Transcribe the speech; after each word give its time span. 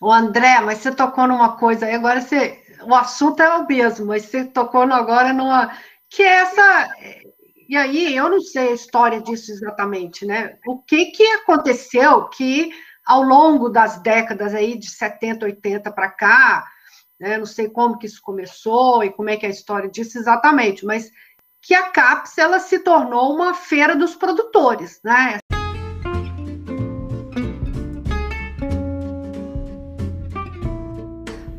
O 0.00 0.12
André, 0.12 0.60
mas 0.60 0.78
você 0.78 0.92
tocou 0.92 1.26
numa 1.26 1.56
coisa 1.56 1.92
agora 1.92 2.20
você. 2.20 2.60
O 2.82 2.94
assunto 2.94 3.40
é 3.40 3.56
o 3.56 3.66
mesmo, 3.66 4.06
mas 4.06 4.26
você 4.26 4.44
tocou 4.44 4.82
agora 4.82 5.32
numa. 5.32 5.72
Que 6.10 6.22
é 6.22 6.42
essa. 6.42 6.90
E 7.68 7.76
aí, 7.76 8.14
eu 8.14 8.28
não 8.28 8.40
sei 8.40 8.68
a 8.68 8.74
história 8.74 9.20
disso 9.20 9.50
exatamente, 9.50 10.26
né? 10.26 10.58
O 10.66 10.82
que, 10.82 11.06
que 11.06 11.24
aconteceu 11.32 12.28
que, 12.28 12.70
ao 13.06 13.22
longo 13.22 13.68
das 13.70 14.00
décadas 14.02 14.54
aí, 14.54 14.76
de 14.76 14.90
70, 14.90 15.46
80 15.46 15.90
para 15.90 16.10
cá, 16.10 16.66
né, 17.18 17.38
não 17.38 17.46
sei 17.46 17.68
como 17.70 17.98
que 17.98 18.06
isso 18.06 18.20
começou 18.22 19.02
e 19.02 19.10
como 19.10 19.30
é 19.30 19.36
que 19.36 19.46
é 19.46 19.48
a 19.48 19.52
história 19.52 19.88
disso 19.88 20.18
exatamente, 20.18 20.84
mas 20.84 21.10
que 21.62 21.74
a 21.74 21.90
CAPES 21.90 22.36
ela 22.36 22.58
se 22.58 22.80
tornou 22.80 23.34
uma 23.34 23.54
feira 23.54 23.96
dos 23.96 24.14
produtores, 24.14 25.00
né? 25.02 25.38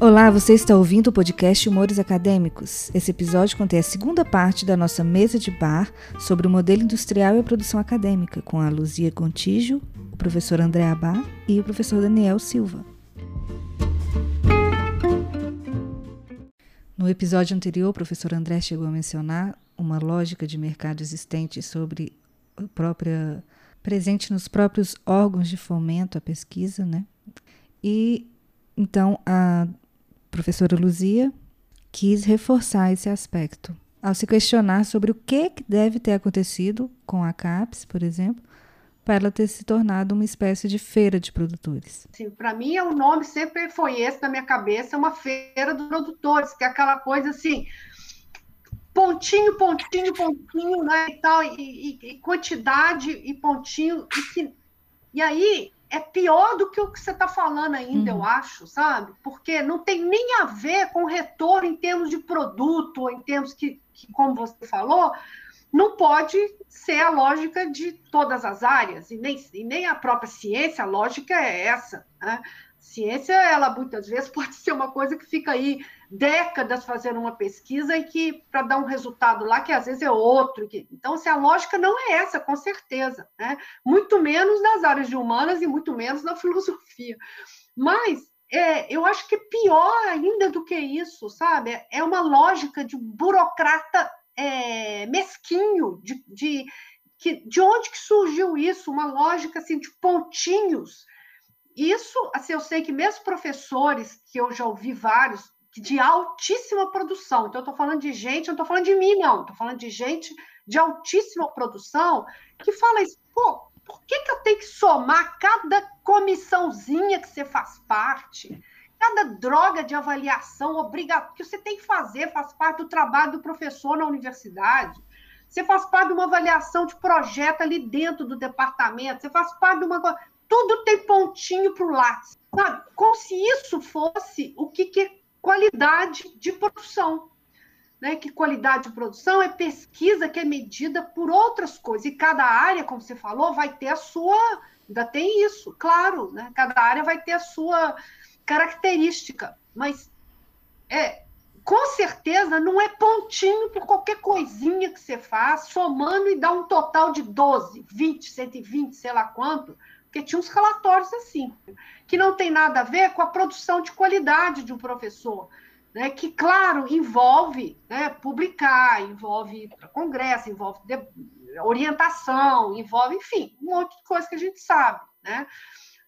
Olá, 0.05 0.29
você 0.29 0.53
está 0.53 0.77
ouvindo 0.77 1.07
o 1.07 1.11
podcast 1.11 1.67
Humores 1.67 1.97
Acadêmicos. 1.97 2.91
Esse 2.93 3.09
episódio 3.09 3.57
contém 3.57 3.79
a 3.79 3.81
segunda 3.81 4.23
parte 4.23 4.63
da 4.63 4.77
nossa 4.77 5.03
mesa 5.03 5.39
de 5.39 5.49
bar 5.49 5.91
sobre 6.19 6.45
o 6.45 6.49
modelo 6.49 6.83
industrial 6.83 7.35
e 7.35 7.39
a 7.39 7.43
produção 7.43 7.79
acadêmica, 7.79 8.39
com 8.39 8.61
a 8.61 8.69
Luzia 8.69 9.11
Contígio, 9.11 9.81
o 10.13 10.15
professor 10.15 10.61
André 10.61 10.83
Abá 10.83 11.25
e 11.47 11.59
o 11.59 11.63
professor 11.63 12.03
Daniel 12.03 12.37
Silva. 12.37 12.85
No 16.95 17.09
episódio 17.09 17.57
anterior, 17.57 17.89
o 17.89 17.93
professor 17.93 18.31
André 18.31 18.61
chegou 18.61 18.85
a 18.85 18.91
mencionar 18.91 19.57
uma 19.75 19.97
lógica 19.97 20.45
de 20.45 20.55
mercado 20.55 21.01
existente 21.01 21.63
sobre 21.63 22.13
a 22.55 22.67
própria 22.75 23.43
presente 23.81 24.31
nos 24.31 24.47
próprios 24.47 24.95
órgãos 25.03 25.49
de 25.49 25.57
fomento 25.57 26.15
à 26.15 26.21
pesquisa, 26.21 26.85
né? 26.85 27.07
E 27.83 28.27
então 28.77 29.19
a 29.25 29.67
professora 30.35 30.75
Luzia 30.75 31.31
quis 31.93 32.25
reforçar 32.25 32.91
esse 32.91 33.07
aspecto 33.07 33.73
ao 34.01 34.13
se 34.13 34.27
questionar 34.27 34.83
sobre 34.83 35.09
o 35.09 35.15
que 35.15 35.53
deve 35.67 35.97
ter 35.97 36.11
acontecido 36.11 36.91
com 37.05 37.23
a 37.23 37.31
CAPES, 37.31 37.85
por 37.85 38.03
exemplo, 38.03 38.43
para 39.03 39.15
ela 39.15 39.31
ter 39.31 39.47
se 39.47 39.63
tornado 39.63 40.13
uma 40.13 40.25
espécie 40.25 40.67
de 40.67 40.77
feira 40.77 41.19
de 41.19 41.31
produtores. 41.31 42.05
Para 42.37 42.53
mim, 42.53 42.77
o 42.79 42.91
nome 42.91 43.23
sempre 43.23 43.69
foi 43.69 44.01
esse 44.01 44.21
na 44.21 44.27
minha 44.27 44.43
cabeça, 44.43 44.97
uma 44.97 45.11
feira 45.11 45.73
dos 45.73 45.87
produtores, 45.87 46.53
que 46.53 46.65
é 46.65 46.67
aquela 46.67 46.99
coisa 46.99 47.29
assim, 47.29 47.65
pontinho, 48.93 49.55
pontinho, 49.57 50.13
pontinho, 50.13 50.83
né, 50.83 51.07
e 51.11 51.21
tal, 51.21 51.43
e, 51.43 51.55
e, 51.57 51.99
e 52.09 52.19
quantidade 52.19 53.09
e 53.09 53.33
pontinho, 53.33 54.05
e, 54.15 54.33
que, 54.33 54.53
e 55.13 55.21
aí 55.21 55.71
é 55.95 55.99
pior 55.99 56.57
do 56.57 56.69
que 56.69 56.81
o 56.81 56.91
que 56.91 56.99
você 56.99 57.11
está 57.11 57.27
falando 57.27 57.75
ainda, 57.75 58.11
uhum. 58.11 58.19
eu 58.19 58.23
acho, 58.23 58.67
sabe? 58.67 59.13
Porque 59.23 59.61
não 59.61 59.79
tem 59.79 60.03
nem 60.03 60.41
a 60.41 60.45
ver 60.45 60.91
com 60.91 61.05
retorno 61.05 61.69
em 61.69 61.75
termos 61.77 62.09
de 62.09 62.17
produto, 62.17 63.01
ou 63.01 63.11
em 63.11 63.21
termos 63.21 63.53
que, 63.53 63.81
que, 63.93 64.11
como 64.11 64.35
você 64.35 64.67
falou, 64.67 65.13
não 65.71 65.95
pode 65.95 66.37
ser 66.67 66.99
a 66.99 67.09
lógica 67.09 67.71
de 67.71 67.93
todas 67.93 68.43
as 68.43 68.61
áreas, 68.61 69.09
e 69.09 69.17
nem, 69.17 69.37
e 69.53 69.63
nem 69.63 69.85
a 69.85 69.95
própria 69.95 70.29
ciência, 70.29 70.83
a 70.83 70.87
lógica 70.87 71.33
é 71.33 71.65
essa. 71.65 72.05
Né? 72.21 72.41
Ciência, 72.85 73.33
ela 73.33 73.71
muitas 73.71 74.07
vezes 74.07 74.29
pode 74.29 74.53
ser 74.53 74.71
uma 74.71 74.91
coisa 74.91 75.17
que 75.17 75.25
fica 75.25 75.51
aí 75.51 75.83
décadas 76.09 76.85
fazendo 76.85 77.19
uma 77.19 77.35
pesquisa 77.35 77.97
e 77.97 78.03
que 78.03 78.45
para 78.51 78.61
dar 78.61 78.77
um 78.77 78.85
resultado 78.85 79.43
lá 79.43 79.61
que 79.61 79.71
às 79.71 79.87
vezes 79.87 80.03
é 80.03 80.11
outro. 80.11 80.67
Que... 80.67 80.87
Então, 80.91 81.15
assim, 81.15 81.27
a 81.27 81.35
lógica 81.35 81.79
não 81.79 81.97
é 81.99 82.13
essa, 82.13 82.39
com 82.39 82.55
certeza, 82.55 83.27
né? 83.39 83.57
Muito 83.83 84.21
menos 84.21 84.61
nas 84.61 84.83
áreas 84.83 85.09
de 85.09 85.15
humanas 85.15 85.61
e 85.61 85.67
muito 85.67 85.95
menos 85.95 86.23
na 86.23 86.35
filosofia. 86.37 87.17
Mas 87.75 88.21
é, 88.51 88.93
eu 88.93 89.03
acho 89.03 89.27
que 89.27 89.37
pior 89.37 90.07
ainda 90.07 90.51
do 90.51 90.63
que 90.63 90.75
isso, 90.75 91.27
sabe? 91.27 91.71
É 91.91 92.03
uma 92.03 92.21
lógica 92.21 92.85
de 92.85 92.95
burocrata 92.95 94.11
é, 94.37 95.07
mesquinho, 95.07 95.99
de, 96.03 96.23
de, 96.27 96.65
que, 97.17 97.47
de 97.47 97.59
onde 97.59 97.89
que 97.89 97.97
surgiu 97.97 98.55
isso? 98.55 98.91
Uma 98.91 99.07
lógica 99.07 99.57
assim 99.57 99.79
de 99.79 99.89
pontinhos 99.99 101.05
isso, 101.75 102.31
assim, 102.33 102.53
eu 102.53 102.59
sei 102.59 102.81
que 102.81 102.91
mesmo 102.91 103.23
professores, 103.23 104.21
que 104.31 104.39
eu 104.39 104.51
já 104.51 104.65
ouvi 104.65 104.93
vários, 104.93 105.53
de 105.75 105.99
altíssima 105.99 106.89
produção, 106.89 107.47
então 107.47 107.59
eu 107.59 107.63
estou 107.63 107.75
falando 107.75 107.99
de 107.99 108.13
gente, 108.13 108.47
não 108.47 108.53
estou 108.53 108.65
falando 108.65 108.85
de 108.85 108.95
mim, 108.95 109.15
não, 109.15 109.41
estou 109.41 109.55
falando 109.55 109.77
de 109.77 109.89
gente 109.89 110.33
de 110.65 110.79
altíssima 110.79 111.51
produção, 111.51 112.25
que 112.57 112.71
fala 112.71 113.01
isso, 113.01 113.19
pô, 113.33 113.69
por 113.85 114.01
que, 114.05 114.19
que 114.19 114.31
eu 114.31 114.37
tenho 114.37 114.57
que 114.57 114.65
somar 114.65 115.37
cada 115.37 115.81
comissãozinha 116.03 117.19
que 117.19 117.27
você 117.27 117.45
faz 117.45 117.77
parte? 117.87 118.59
Cada 118.97 119.25
droga 119.35 119.83
de 119.83 119.93
avaliação 119.93 120.77
obrigatória 120.77 121.35
que 121.35 121.43
você 121.43 121.57
tem 121.57 121.77
que 121.77 121.83
fazer, 121.83 122.31
faz 122.31 122.53
parte 122.53 122.77
do 122.77 122.89
trabalho 122.89 123.33
do 123.33 123.41
professor 123.41 123.97
na 123.97 124.07
universidade. 124.07 124.99
Você 125.47 125.63
faz 125.63 125.85
parte 125.85 126.07
de 126.07 126.13
uma 126.13 126.23
avaliação 126.23 126.85
de 126.85 126.95
projeto 126.95 127.61
ali 127.61 127.87
dentro 127.87 128.25
do 128.25 128.35
departamento, 128.35 129.21
você 129.21 129.29
faz 129.29 129.53
parte 129.59 129.79
de 129.79 129.85
uma 129.85 130.17
tudo 130.47 130.83
tem 130.83 131.05
pontinho 131.05 131.73
para 131.73 131.85
o 131.85 131.91
lápis, 131.91 132.37
sabe? 132.53 132.83
Como 132.95 133.15
se 133.15 133.35
isso 133.35 133.81
fosse 133.81 134.53
o 134.57 134.69
que, 134.69 134.85
que 134.85 135.01
é 135.01 135.11
qualidade 135.41 136.35
de 136.37 136.51
produção. 136.51 137.29
Né? 137.99 138.15
Que 138.15 138.31
qualidade 138.31 138.89
de 138.89 138.95
produção 138.95 139.41
é 139.41 139.49
pesquisa 139.49 140.27
que 140.27 140.39
é 140.39 140.45
medida 140.45 141.01
por 141.01 141.29
outras 141.29 141.77
coisas. 141.77 142.05
E 142.05 142.11
cada 142.11 142.43
área, 142.43 142.83
como 142.83 143.01
você 143.01 143.15
falou, 143.15 143.53
vai 143.53 143.75
ter 143.75 143.87
a 143.87 143.95
sua. 143.95 144.61
Ainda 144.87 145.05
tem 145.05 145.43
isso, 145.45 145.75
claro, 145.77 146.31
né? 146.31 146.51
Cada 146.53 146.79
área 146.79 147.03
vai 147.03 147.21
ter 147.21 147.31
a 147.31 147.39
sua 147.39 147.95
característica. 148.45 149.57
Mas 149.73 150.11
é, 150.89 151.25
com 151.63 151.87
certeza 151.95 152.59
não 152.59 152.79
é 152.79 152.87
pontinho 152.89 153.71
por 153.71 153.85
qualquer 153.87 154.21
coisinha 154.21 154.91
que 154.91 154.99
você 154.99 155.17
faz, 155.17 155.69
somando 155.69 156.29
e 156.29 156.39
dá 156.39 156.51
um 156.51 156.63
total 156.65 157.11
de 157.11 157.23
12, 157.23 157.83
20, 157.91 158.29
120, 158.29 158.95
sei 158.95 159.11
lá 159.11 159.23
quanto, 159.23 159.75
porque 160.15 160.23
tinha 160.23 160.39
uns 160.39 160.47
relatórios 160.47 161.11
assim, 161.13 161.53
que 162.07 162.15
não 162.15 162.37
tem 162.37 162.49
nada 162.49 162.79
a 162.79 162.83
ver 162.83 163.11
com 163.11 163.21
a 163.21 163.27
produção 163.27 163.81
de 163.81 163.91
qualidade 163.91 164.63
de 164.63 164.71
um 164.71 164.77
professor, 164.77 165.49
né? 165.93 166.09
que, 166.09 166.31
claro, 166.31 166.87
envolve 166.89 167.77
né, 167.89 168.09
publicar, 168.09 169.01
envolve 169.01 169.67
congresso, 169.91 170.49
envolve 170.49 170.79
orientação, 171.65 172.77
envolve, 172.77 173.15
enfim, 173.15 173.57
um 173.61 173.65
monte 173.65 173.97
de 173.97 174.03
coisa 174.03 174.25
que 174.29 174.35
a 174.35 174.39
gente 174.39 174.61
sabe. 174.61 175.01
Né? 175.21 175.45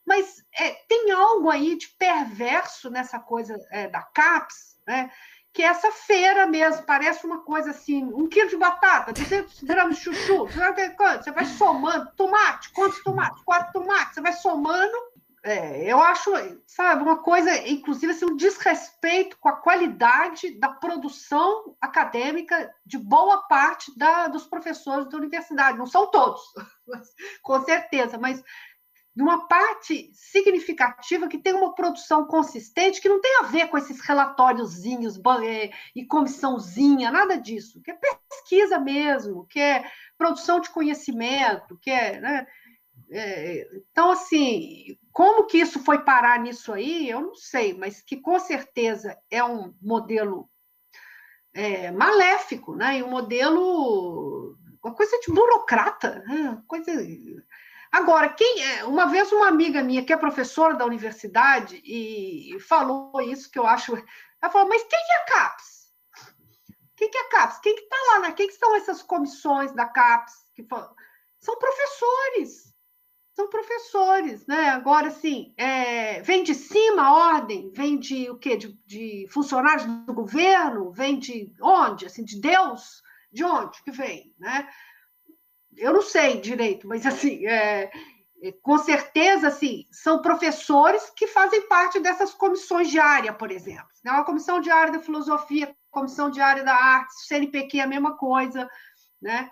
Mas 0.05 0.41
é, 0.57 0.69
tem 0.87 1.11
algo 1.11 1.49
aí 1.49 1.75
de 1.75 1.89
perverso 1.89 2.89
nessa 2.89 3.19
coisa 3.19 3.57
é, 3.71 3.89
da 3.89 4.03
CAPES, 4.03 4.79
né? 4.87 5.11
Que 5.57 5.63
é 5.63 5.65
essa 5.65 5.91
feira 5.91 6.45
mesmo, 6.45 6.83
parece 6.83 7.25
uma 7.25 7.39
coisa 7.39 7.71
assim, 7.71 8.03
um 8.13 8.29
quilo 8.29 8.47
de 8.47 8.55
batata, 8.55 9.11
200 9.11 9.63
gramas 9.63 9.97
de 9.97 10.03
chuchu, 10.03 10.45
você 10.45 11.31
vai 11.31 11.45
somando, 11.45 12.11
tomate, 12.15 12.71
quantos 12.73 13.01
tomates? 13.01 13.41
Quatro 13.43 13.73
tomates, 13.73 14.13
você 14.13 14.21
vai 14.21 14.33
somando. 14.33 14.93
É, 15.41 15.91
eu 15.91 15.99
acho, 15.99 16.29
sabe, 16.67 17.01
uma 17.01 17.23
coisa, 17.23 17.67
inclusive, 17.67 18.11
assim, 18.11 18.25
um 18.25 18.35
desrespeito 18.35 19.35
com 19.39 19.49
a 19.49 19.55
qualidade 19.55 20.51
da 20.59 20.69
produção 20.69 21.75
acadêmica 21.81 22.71
de 22.85 22.99
boa 22.99 23.47
parte 23.47 23.97
da, 23.97 24.27
dos 24.27 24.45
professores 24.45 25.09
da 25.09 25.17
universidade. 25.17 25.79
Não 25.79 25.87
são 25.87 26.05
todos, 26.11 26.39
com 27.41 27.63
certeza, 27.63 28.19
mas 28.19 28.43
de 29.17 29.23
uma 29.23 29.47
parte 29.47 30.11
significativa 30.13 31.27
que 31.27 31.39
tem 31.39 31.55
uma 31.55 31.73
produção 31.73 32.27
consistente, 32.27 33.01
que 33.01 33.09
não 33.09 33.19
tem 33.19 33.39
a 33.39 33.47
ver 33.47 33.67
com 33.67 33.75
esses 33.75 33.99
relatóriozinhos 33.99 35.19
e 35.95 36.05
comissãozinha, 36.05 37.09
nada 37.09 37.35
disso, 37.35 37.81
que 37.81 37.89
é 37.89 37.97
pesquisa 38.29 38.77
mesmo, 38.77 39.47
que 39.47 39.59
é 39.59 39.89
produção 40.19 40.59
de 40.59 40.69
conhecimento, 40.69 41.79
que 41.81 41.89
é, 41.89 42.19
né? 42.19 42.47
é, 43.09 43.67
então, 43.89 44.11
assim, 44.11 44.95
como 45.11 45.47
que 45.47 45.57
isso 45.57 45.79
foi 45.83 46.03
parar 46.03 46.39
nisso 46.39 46.71
aí, 46.71 47.09
eu 47.09 47.21
não 47.21 47.33
sei, 47.33 47.73
mas 47.73 48.03
que 48.03 48.17
com 48.17 48.39
certeza 48.39 49.17
é 49.31 49.43
um 49.43 49.73
modelo 49.81 50.47
é, 51.55 51.89
maléfico, 51.89 52.75
né? 52.75 52.99
E 52.99 53.03
um 53.03 53.09
modelo, 53.09 54.55
uma 54.83 54.93
coisa 54.93 55.19
de 55.21 55.33
burocrata, 55.33 56.23
né? 56.27 56.61
coisa 56.67 56.91
Agora, 57.91 58.29
quem 58.29 58.63
é? 58.63 58.85
Uma 58.85 59.05
vez 59.07 59.31
uma 59.31 59.47
amiga 59.47 59.83
minha, 59.83 60.03
que 60.03 60.13
é 60.13 60.17
professora 60.17 60.75
da 60.75 60.85
universidade, 60.85 61.81
e 61.83 62.57
falou 62.59 63.19
isso 63.21 63.49
que 63.49 63.57
eu 63.57 63.65
acho. 63.65 63.95
Ela 64.41 64.51
falou, 64.51 64.67
mas 64.67 64.83
quem 64.83 64.99
é 64.99 65.21
a 65.21 65.25
CAPES? 65.25 65.77
Quem 66.95 67.09
que 67.09 67.17
é 67.17 67.21
a 67.21 67.29
CAPES? 67.29 67.59
Quem 67.59 67.75
que 67.75 67.81
está 67.81 67.97
lá? 68.11 68.19
Né? 68.19 68.31
Quem 68.33 68.47
que 68.47 68.53
são 68.55 68.75
essas 68.75 69.01
comissões 69.01 69.71
da 69.71 69.85
CAPES? 69.85 70.33
Que? 70.55 70.67
São 71.39 71.57
professores. 71.57 72.75
São 73.35 73.49
professores, 73.49 74.47
né? 74.47 74.69
Agora, 74.69 75.09
assim, 75.09 75.53
é, 75.57 76.21
vem 76.23 76.43
de 76.43 76.55
cima 76.55 77.03
a 77.03 77.35
ordem, 77.35 77.71
vem 77.71 77.99
de 77.99 78.27
o 78.31 78.37
quê? 78.39 78.57
De, 78.57 78.69
de 78.83 79.27
funcionários 79.29 79.85
do 79.85 80.13
governo, 80.13 80.91
vem 80.91 81.19
de 81.19 81.53
onde? 81.61 82.07
Assim, 82.07 82.23
de 82.23 82.41
Deus? 82.41 83.03
De 83.31 83.43
onde 83.43 83.83
que 83.83 83.91
vem, 83.91 84.33
né? 84.39 84.67
Eu 85.77 85.93
não 85.93 86.01
sei 86.01 86.41
direito, 86.41 86.87
mas 86.87 87.05
assim, 87.05 87.45
é, 87.45 87.91
com 88.61 88.77
certeza, 88.77 89.47
assim, 89.47 89.85
são 89.91 90.21
professores 90.21 91.09
que 91.15 91.27
fazem 91.27 91.67
parte 91.67 91.99
dessas 91.99 92.33
comissões 92.33 92.89
de 92.89 92.99
área, 92.99 93.33
por 93.33 93.51
exemplo. 93.51 93.87
Né? 94.03 94.11
Uma 94.11 94.25
comissão 94.25 94.59
de 94.59 94.69
área 94.69 94.93
da 94.93 94.99
filosofia, 94.99 95.75
comissão 95.89 96.29
de 96.29 96.39
área 96.39 96.63
da 96.63 96.73
arte, 96.73 97.25
CNPq 97.27 97.79
é 97.79 97.83
a 97.83 97.87
mesma 97.87 98.15
coisa, 98.15 98.69
né? 99.21 99.49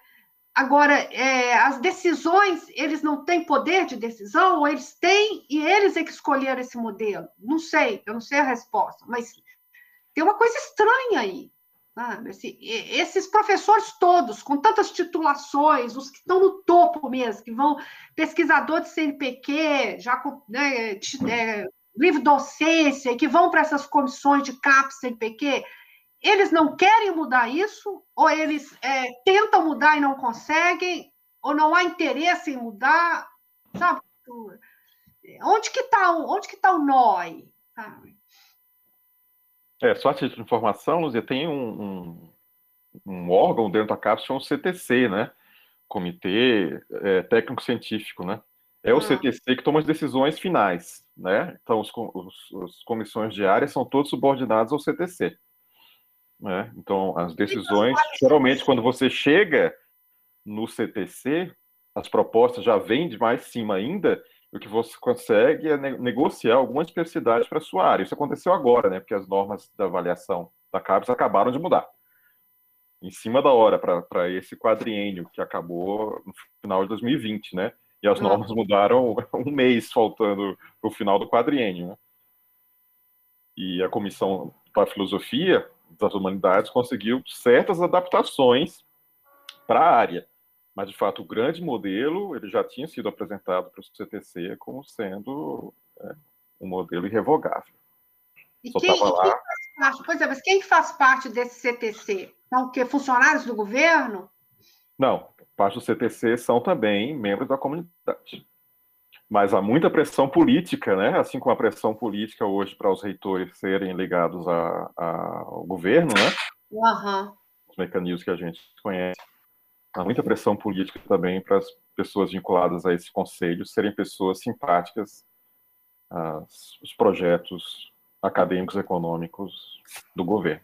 Agora, 0.53 0.93
é, 0.93 1.53
as 1.53 1.79
decisões, 1.79 2.65
eles 2.69 3.01
não 3.01 3.25
têm 3.25 3.43
poder 3.43 3.85
de 3.85 3.97
decisão, 3.97 4.59
ou 4.59 4.67
eles 4.67 4.93
têm, 4.93 5.45
e 5.49 5.61
eles 5.61 5.97
é 5.97 6.03
que 6.03 6.11
escolheram 6.11 6.61
esse 6.61 6.77
modelo? 6.77 7.27
Não 7.37 7.59
sei, 7.59 8.01
eu 8.05 8.13
não 8.13 8.21
sei 8.21 8.39
a 8.39 8.43
resposta, 8.43 9.03
mas 9.05 9.33
tem 10.13 10.23
uma 10.23 10.35
coisa 10.35 10.57
estranha 10.57 11.19
aí. 11.19 11.51
Esse, 12.27 12.57
esses 12.61 13.25
professores 13.27 13.93
todos, 13.97 14.43
com 14.43 14.57
tantas 14.57 14.91
titulações, 14.91 15.95
os 15.95 16.09
que 16.09 16.17
estão 16.17 16.41
no 16.41 16.61
topo 16.63 17.09
mesmo, 17.09 17.43
que 17.43 17.53
vão, 17.53 17.77
pesquisador 18.13 18.81
de 18.81 18.89
CNPq, 18.89 19.99
já 19.99 20.17
com 20.17 20.41
né, 20.49 20.99
é, 21.29 21.67
livre 21.95 22.21
docência, 22.21 23.15
que 23.15 23.29
vão 23.29 23.49
para 23.49 23.61
essas 23.61 23.85
comissões 23.85 24.43
de 24.43 24.59
CAP, 24.59 24.91
CNPq, 24.91 25.63
eles 26.21 26.51
não 26.51 26.75
querem 26.75 27.15
mudar 27.15 27.47
isso, 27.47 28.03
ou 28.13 28.29
eles 28.29 28.77
é, 28.81 29.05
tentam 29.23 29.63
mudar 29.63 29.95
e 29.95 30.01
não 30.01 30.15
conseguem, 30.15 31.13
ou 31.41 31.55
não 31.55 31.73
há 31.73 31.83
interesse 31.83 32.51
em 32.51 32.57
mudar, 32.57 33.25
sabe? 33.77 34.01
Onde 35.43 35.71
que 35.71 35.79
está 35.79 36.11
onde 36.11 36.47
que 36.47 36.57
tá 36.57 36.73
o 36.73 36.79
nó 36.79 37.17
aí? 37.17 37.47
Sabe? 37.73 38.17
É, 39.81 39.93
só 39.95 40.09
a 40.09 40.13
título 40.13 40.35
de 40.35 40.41
informação, 40.41 41.01
Luzia, 41.01 41.21
tem 41.21 41.47
um, 41.47 41.81
um, 41.81 42.29
um 43.05 43.31
órgão 43.31 43.69
dentro 43.69 43.89
da 43.89 43.97
CAPES, 43.97 44.25
chama 44.25 44.39
o 44.39 44.43
CTC, 44.43 45.09
né? 45.09 45.31
Comitê 45.87 46.81
é, 47.03 47.23
Técnico 47.23 47.61
Científico, 47.61 48.25
né? 48.25 48.41
É 48.83 48.93
o 48.93 48.97
ah. 48.97 49.01
CTC 49.01 49.55
que 49.55 49.63
toma 49.63 49.79
as 49.79 49.85
decisões 49.85 50.39
finais, 50.39 51.03
né? 51.17 51.57
Então, 51.61 51.79
os, 51.79 51.91
os, 51.95 52.63
as 52.63 52.83
comissões 52.83 53.33
diárias 53.33 53.71
são 53.71 53.83
todos 53.83 54.09
subordinados 54.09 54.71
ao 54.71 54.79
CTC. 54.79 55.37
Né? 56.39 56.71
Então, 56.77 57.17
as 57.17 57.33
decisões, 57.35 57.97
geralmente, 58.19 58.63
quando 58.63 58.81
você 58.81 59.09
chega 59.09 59.73
no 60.45 60.67
CTC, 60.67 61.51
as 61.95 62.07
propostas 62.07 62.63
já 62.63 62.77
vêm 62.77 63.07
de 63.07 63.17
mais 63.17 63.45
cima 63.45 63.75
ainda, 63.75 64.21
o 64.55 64.59
que 64.59 64.69
você 64.69 64.97
consegue 64.99 65.67
é 65.67 65.77
negociar 65.77 66.55
algumas 66.55 66.87
especificidades 66.87 67.47
para 67.47 67.57
a 67.57 67.61
sua 67.61 67.85
área. 67.85 68.03
Isso 68.03 68.13
aconteceu 68.13 68.53
agora, 68.53 68.89
né? 68.89 68.99
Porque 69.01 69.13
as 69.13 69.27
normas 69.27 69.69
da 69.75 69.83
avaliação 69.83 70.49
da 70.71 70.79
CAPES 70.79 71.09
acabaram 71.09 71.51
de 71.51 71.59
mudar. 71.59 71.85
Em 73.01 73.11
cima 73.11 73.41
da 73.41 73.51
hora, 73.51 73.77
para 73.77 74.29
esse 74.29 74.55
quadriênio 74.55 75.29
que 75.33 75.41
acabou 75.41 76.21
no 76.25 76.33
final 76.61 76.83
de 76.83 76.89
2020, 76.89 77.53
né? 77.53 77.73
E 78.01 78.07
as 78.07 78.21
normas 78.21 78.49
mudaram 78.51 79.15
um 79.35 79.51
mês 79.51 79.91
faltando 79.91 80.57
para 80.79 80.89
o 80.89 80.93
final 80.93 81.19
do 81.19 81.27
quadriênio, 81.27 81.89
né? 81.89 81.97
E 83.57 83.83
a 83.83 83.89
Comissão 83.89 84.53
para 84.73 84.87
Filosofia 84.87 85.69
das 85.99 86.13
Humanidades 86.13 86.71
conseguiu 86.71 87.21
certas 87.25 87.81
adaptações 87.81 88.85
para 89.67 89.81
a 89.81 89.95
área. 89.95 90.27
Mas, 90.75 90.89
de 90.89 90.97
fato, 90.97 91.21
o 91.21 91.25
grande 91.25 91.63
modelo 91.63 92.35
ele 92.35 92.49
já 92.49 92.61
tinha 92.61 92.85
sido 92.85 93.07
apresentado 93.07 93.69
para 93.69 93.79
o 93.79 93.83
CTC 93.83 94.57
como 94.57 94.83
sendo 94.83 95.73
é, 96.01 96.15
um 96.59 96.67
modelo 96.67 97.07
irrevogável. 97.07 97.73
E 98.61 98.71
Só 98.71 98.79
quem, 98.79 98.91
quem 98.91 98.99
faz 98.99 99.13
parte, 99.77 100.03
pois 100.05 100.21
é, 100.21 100.27
mas 100.27 100.41
quem 100.41 100.61
faz 100.61 100.91
parte 100.91 101.29
desse 101.29 101.61
CTC? 101.61 102.33
São 102.49 102.65
o 102.65 102.71
quê? 102.71 102.85
Funcionários 102.85 103.45
do 103.45 103.55
governo? 103.55 104.29
Não, 104.99 105.29
parte 105.55 105.75
do 105.75 105.81
CTC 105.81 106.37
são 106.37 106.59
também 106.59 107.15
membros 107.15 107.47
da 107.47 107.57
comunidade. 107.57 108.45
Mas 109.29 109.53
há 109.53 109.61
muita 109.61 109.89
pressão 109.89 110.27
política, 110.27 110.95
né? 110.95 111.17
assim 111.17 111.39
como 111.39 111.53
a 111.53 111.57
pressão 111.57 111.95
política 111.95 112.45
hoje 112.45 112.75
para 112.75 112.91
os 112.91 113.01
reitores 113.01 113.57
serem 113.57 113.93
ligados 113.93 114.47
a, 114.47 114.91
a, 114.97 115.39
ao 115.39 115.63
governo, 115.63 116.13
né? 116.13 116.31
Uhum. 116.69 117.33
Os 117.67 117.77
mecanismos 117.77 118.23
que 118.23 118.29
a 118.29 118.35
gente 118.35 118.59
conhece 118.83 119.19
há 119.95 120.03
muita 120.03 120.21
pressão 120.21 120.55
política 120.55 120.99
também 121.07 121.41
para 121.41 121.57
as 121.57 121.65
pessoas 121.95 122.31
vinculadas 122.31 122.85
a 122.85 122.93
esse 122.93 123.11
conselho 123.11 123.65
serem 123.65 123.95
pessoas 123.95 124.39
simpáticas 124.39 125.25
aos 126.09 126.93
projetos 126.97 127.91
acadêmicos 128.21 128.75
econômicos 128.75 129.81
do 130.15 130.23
governo. 130.23 130.63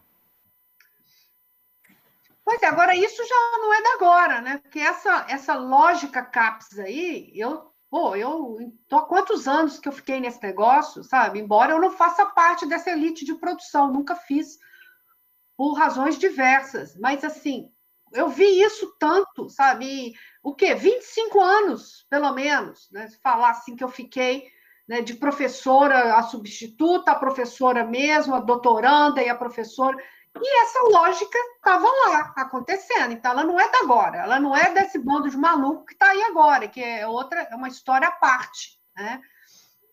Pois 2.44 2.62
é, 2.62 2.66
agora 2.66 2.94
isso 2.94 3.24
já 3.26 3.58
não 3.58 3.72
é 3.72 3.82
da 3.82 3.94
agora, 3.94 4.40
né? 4.40 4.58
Porque 4.58 4.80
essa, 4.80 5.26
essa 5.28 5.54
lógica 5.54 6.22
CAPES 6.24 6.78
aí, 6.80 7.30
eu, 7.34 7.72
pô, 7.88 8.16
eu 8.16 8.58
tô 8.88 8.96
há 8.96 9.06
quantos 9.06 9.46
anos 9.46 9.78
que 9.78 9.88
eu 9.88 9.92
fiquei 9.92 10.18
nesse 10.18 10.42
negócio, 10.42 11.04
sabe? 11.04 11.38
Embora 11.38 11.72
eu 11.72 11.80
não 11.80 11.92
faça 11.92 12.26
parte 12.26 12.66
dessa 12.66 12.90
elite 12.90 13.24
de 13.24 13.34
produção, 13.34 13.92
nunca 13.92 14.16
fiz, 14.16 14.58
por 15.56 15.74
razões 15.74 16.18
diversas. 16.18 16.96
Mas, 16.96 17.22
assim, 17.22 17.72
eu 18.12 18.28
vi 18.28 18.62
isso 18.62 18.94
tanto, 18.98 19.48
sabe? 19.48 20.12
O 20.42 20.54
quê? 20.54 20.74
25 20.74 21.40
anos, 21.40 22.06
pelo 22.10 22.32
menos, 22.32 22.88
né? 22.90 23.08
Falar 23.22 23.50
assim 23.50 23.76
que 23.76 23.84
eu 23.84 23.88
fiquei 23.88 24.50
né, 24.88 25.00
de 25.00 25.14
professora 25.14 26.16
a 26.16 26.22
substituta, 26.22 27.12
a 27.12 27.18
professora 27.18 27.84
mesmo, 27.84 28.34
a 28.34 28.40
doutoranda 28.40 29.22
e 29.22 29.28
a 29.28 29.34
professora. 29.34 29.96
E 30.34 30.62
essa 30.62 30.80
lógica 30.84 31.38
estava 31.56 31.86
lá, 31.86 32.32
acontecendo. 32.36 33.12
Então, 33.12 33.32
ela 33.32 33.44
não 33.44 33.60
é 33.60 33.70
da 33.70 33.78
agora, 33.80 34.18
ela 34.18 34.40
não 34.40 34.56
é 34.56 34.72
desse 34.72 34.98
bando 34.98 35.28
de 35.28 35.36
maluco 35.36 35.84
que 35.84 35.92
está 35.92 36.10
aí 36.10 36.22
agora, 36.22 36.68
que 36.68 36.82
é 36.82 37.06
outra, 37.06 37.40
é 37.50 37.54
uma 37.54 37.68
história 37.68 38.08
à 38.08 38.12
parte. 38.12 38.80
Né? 38.96 39.20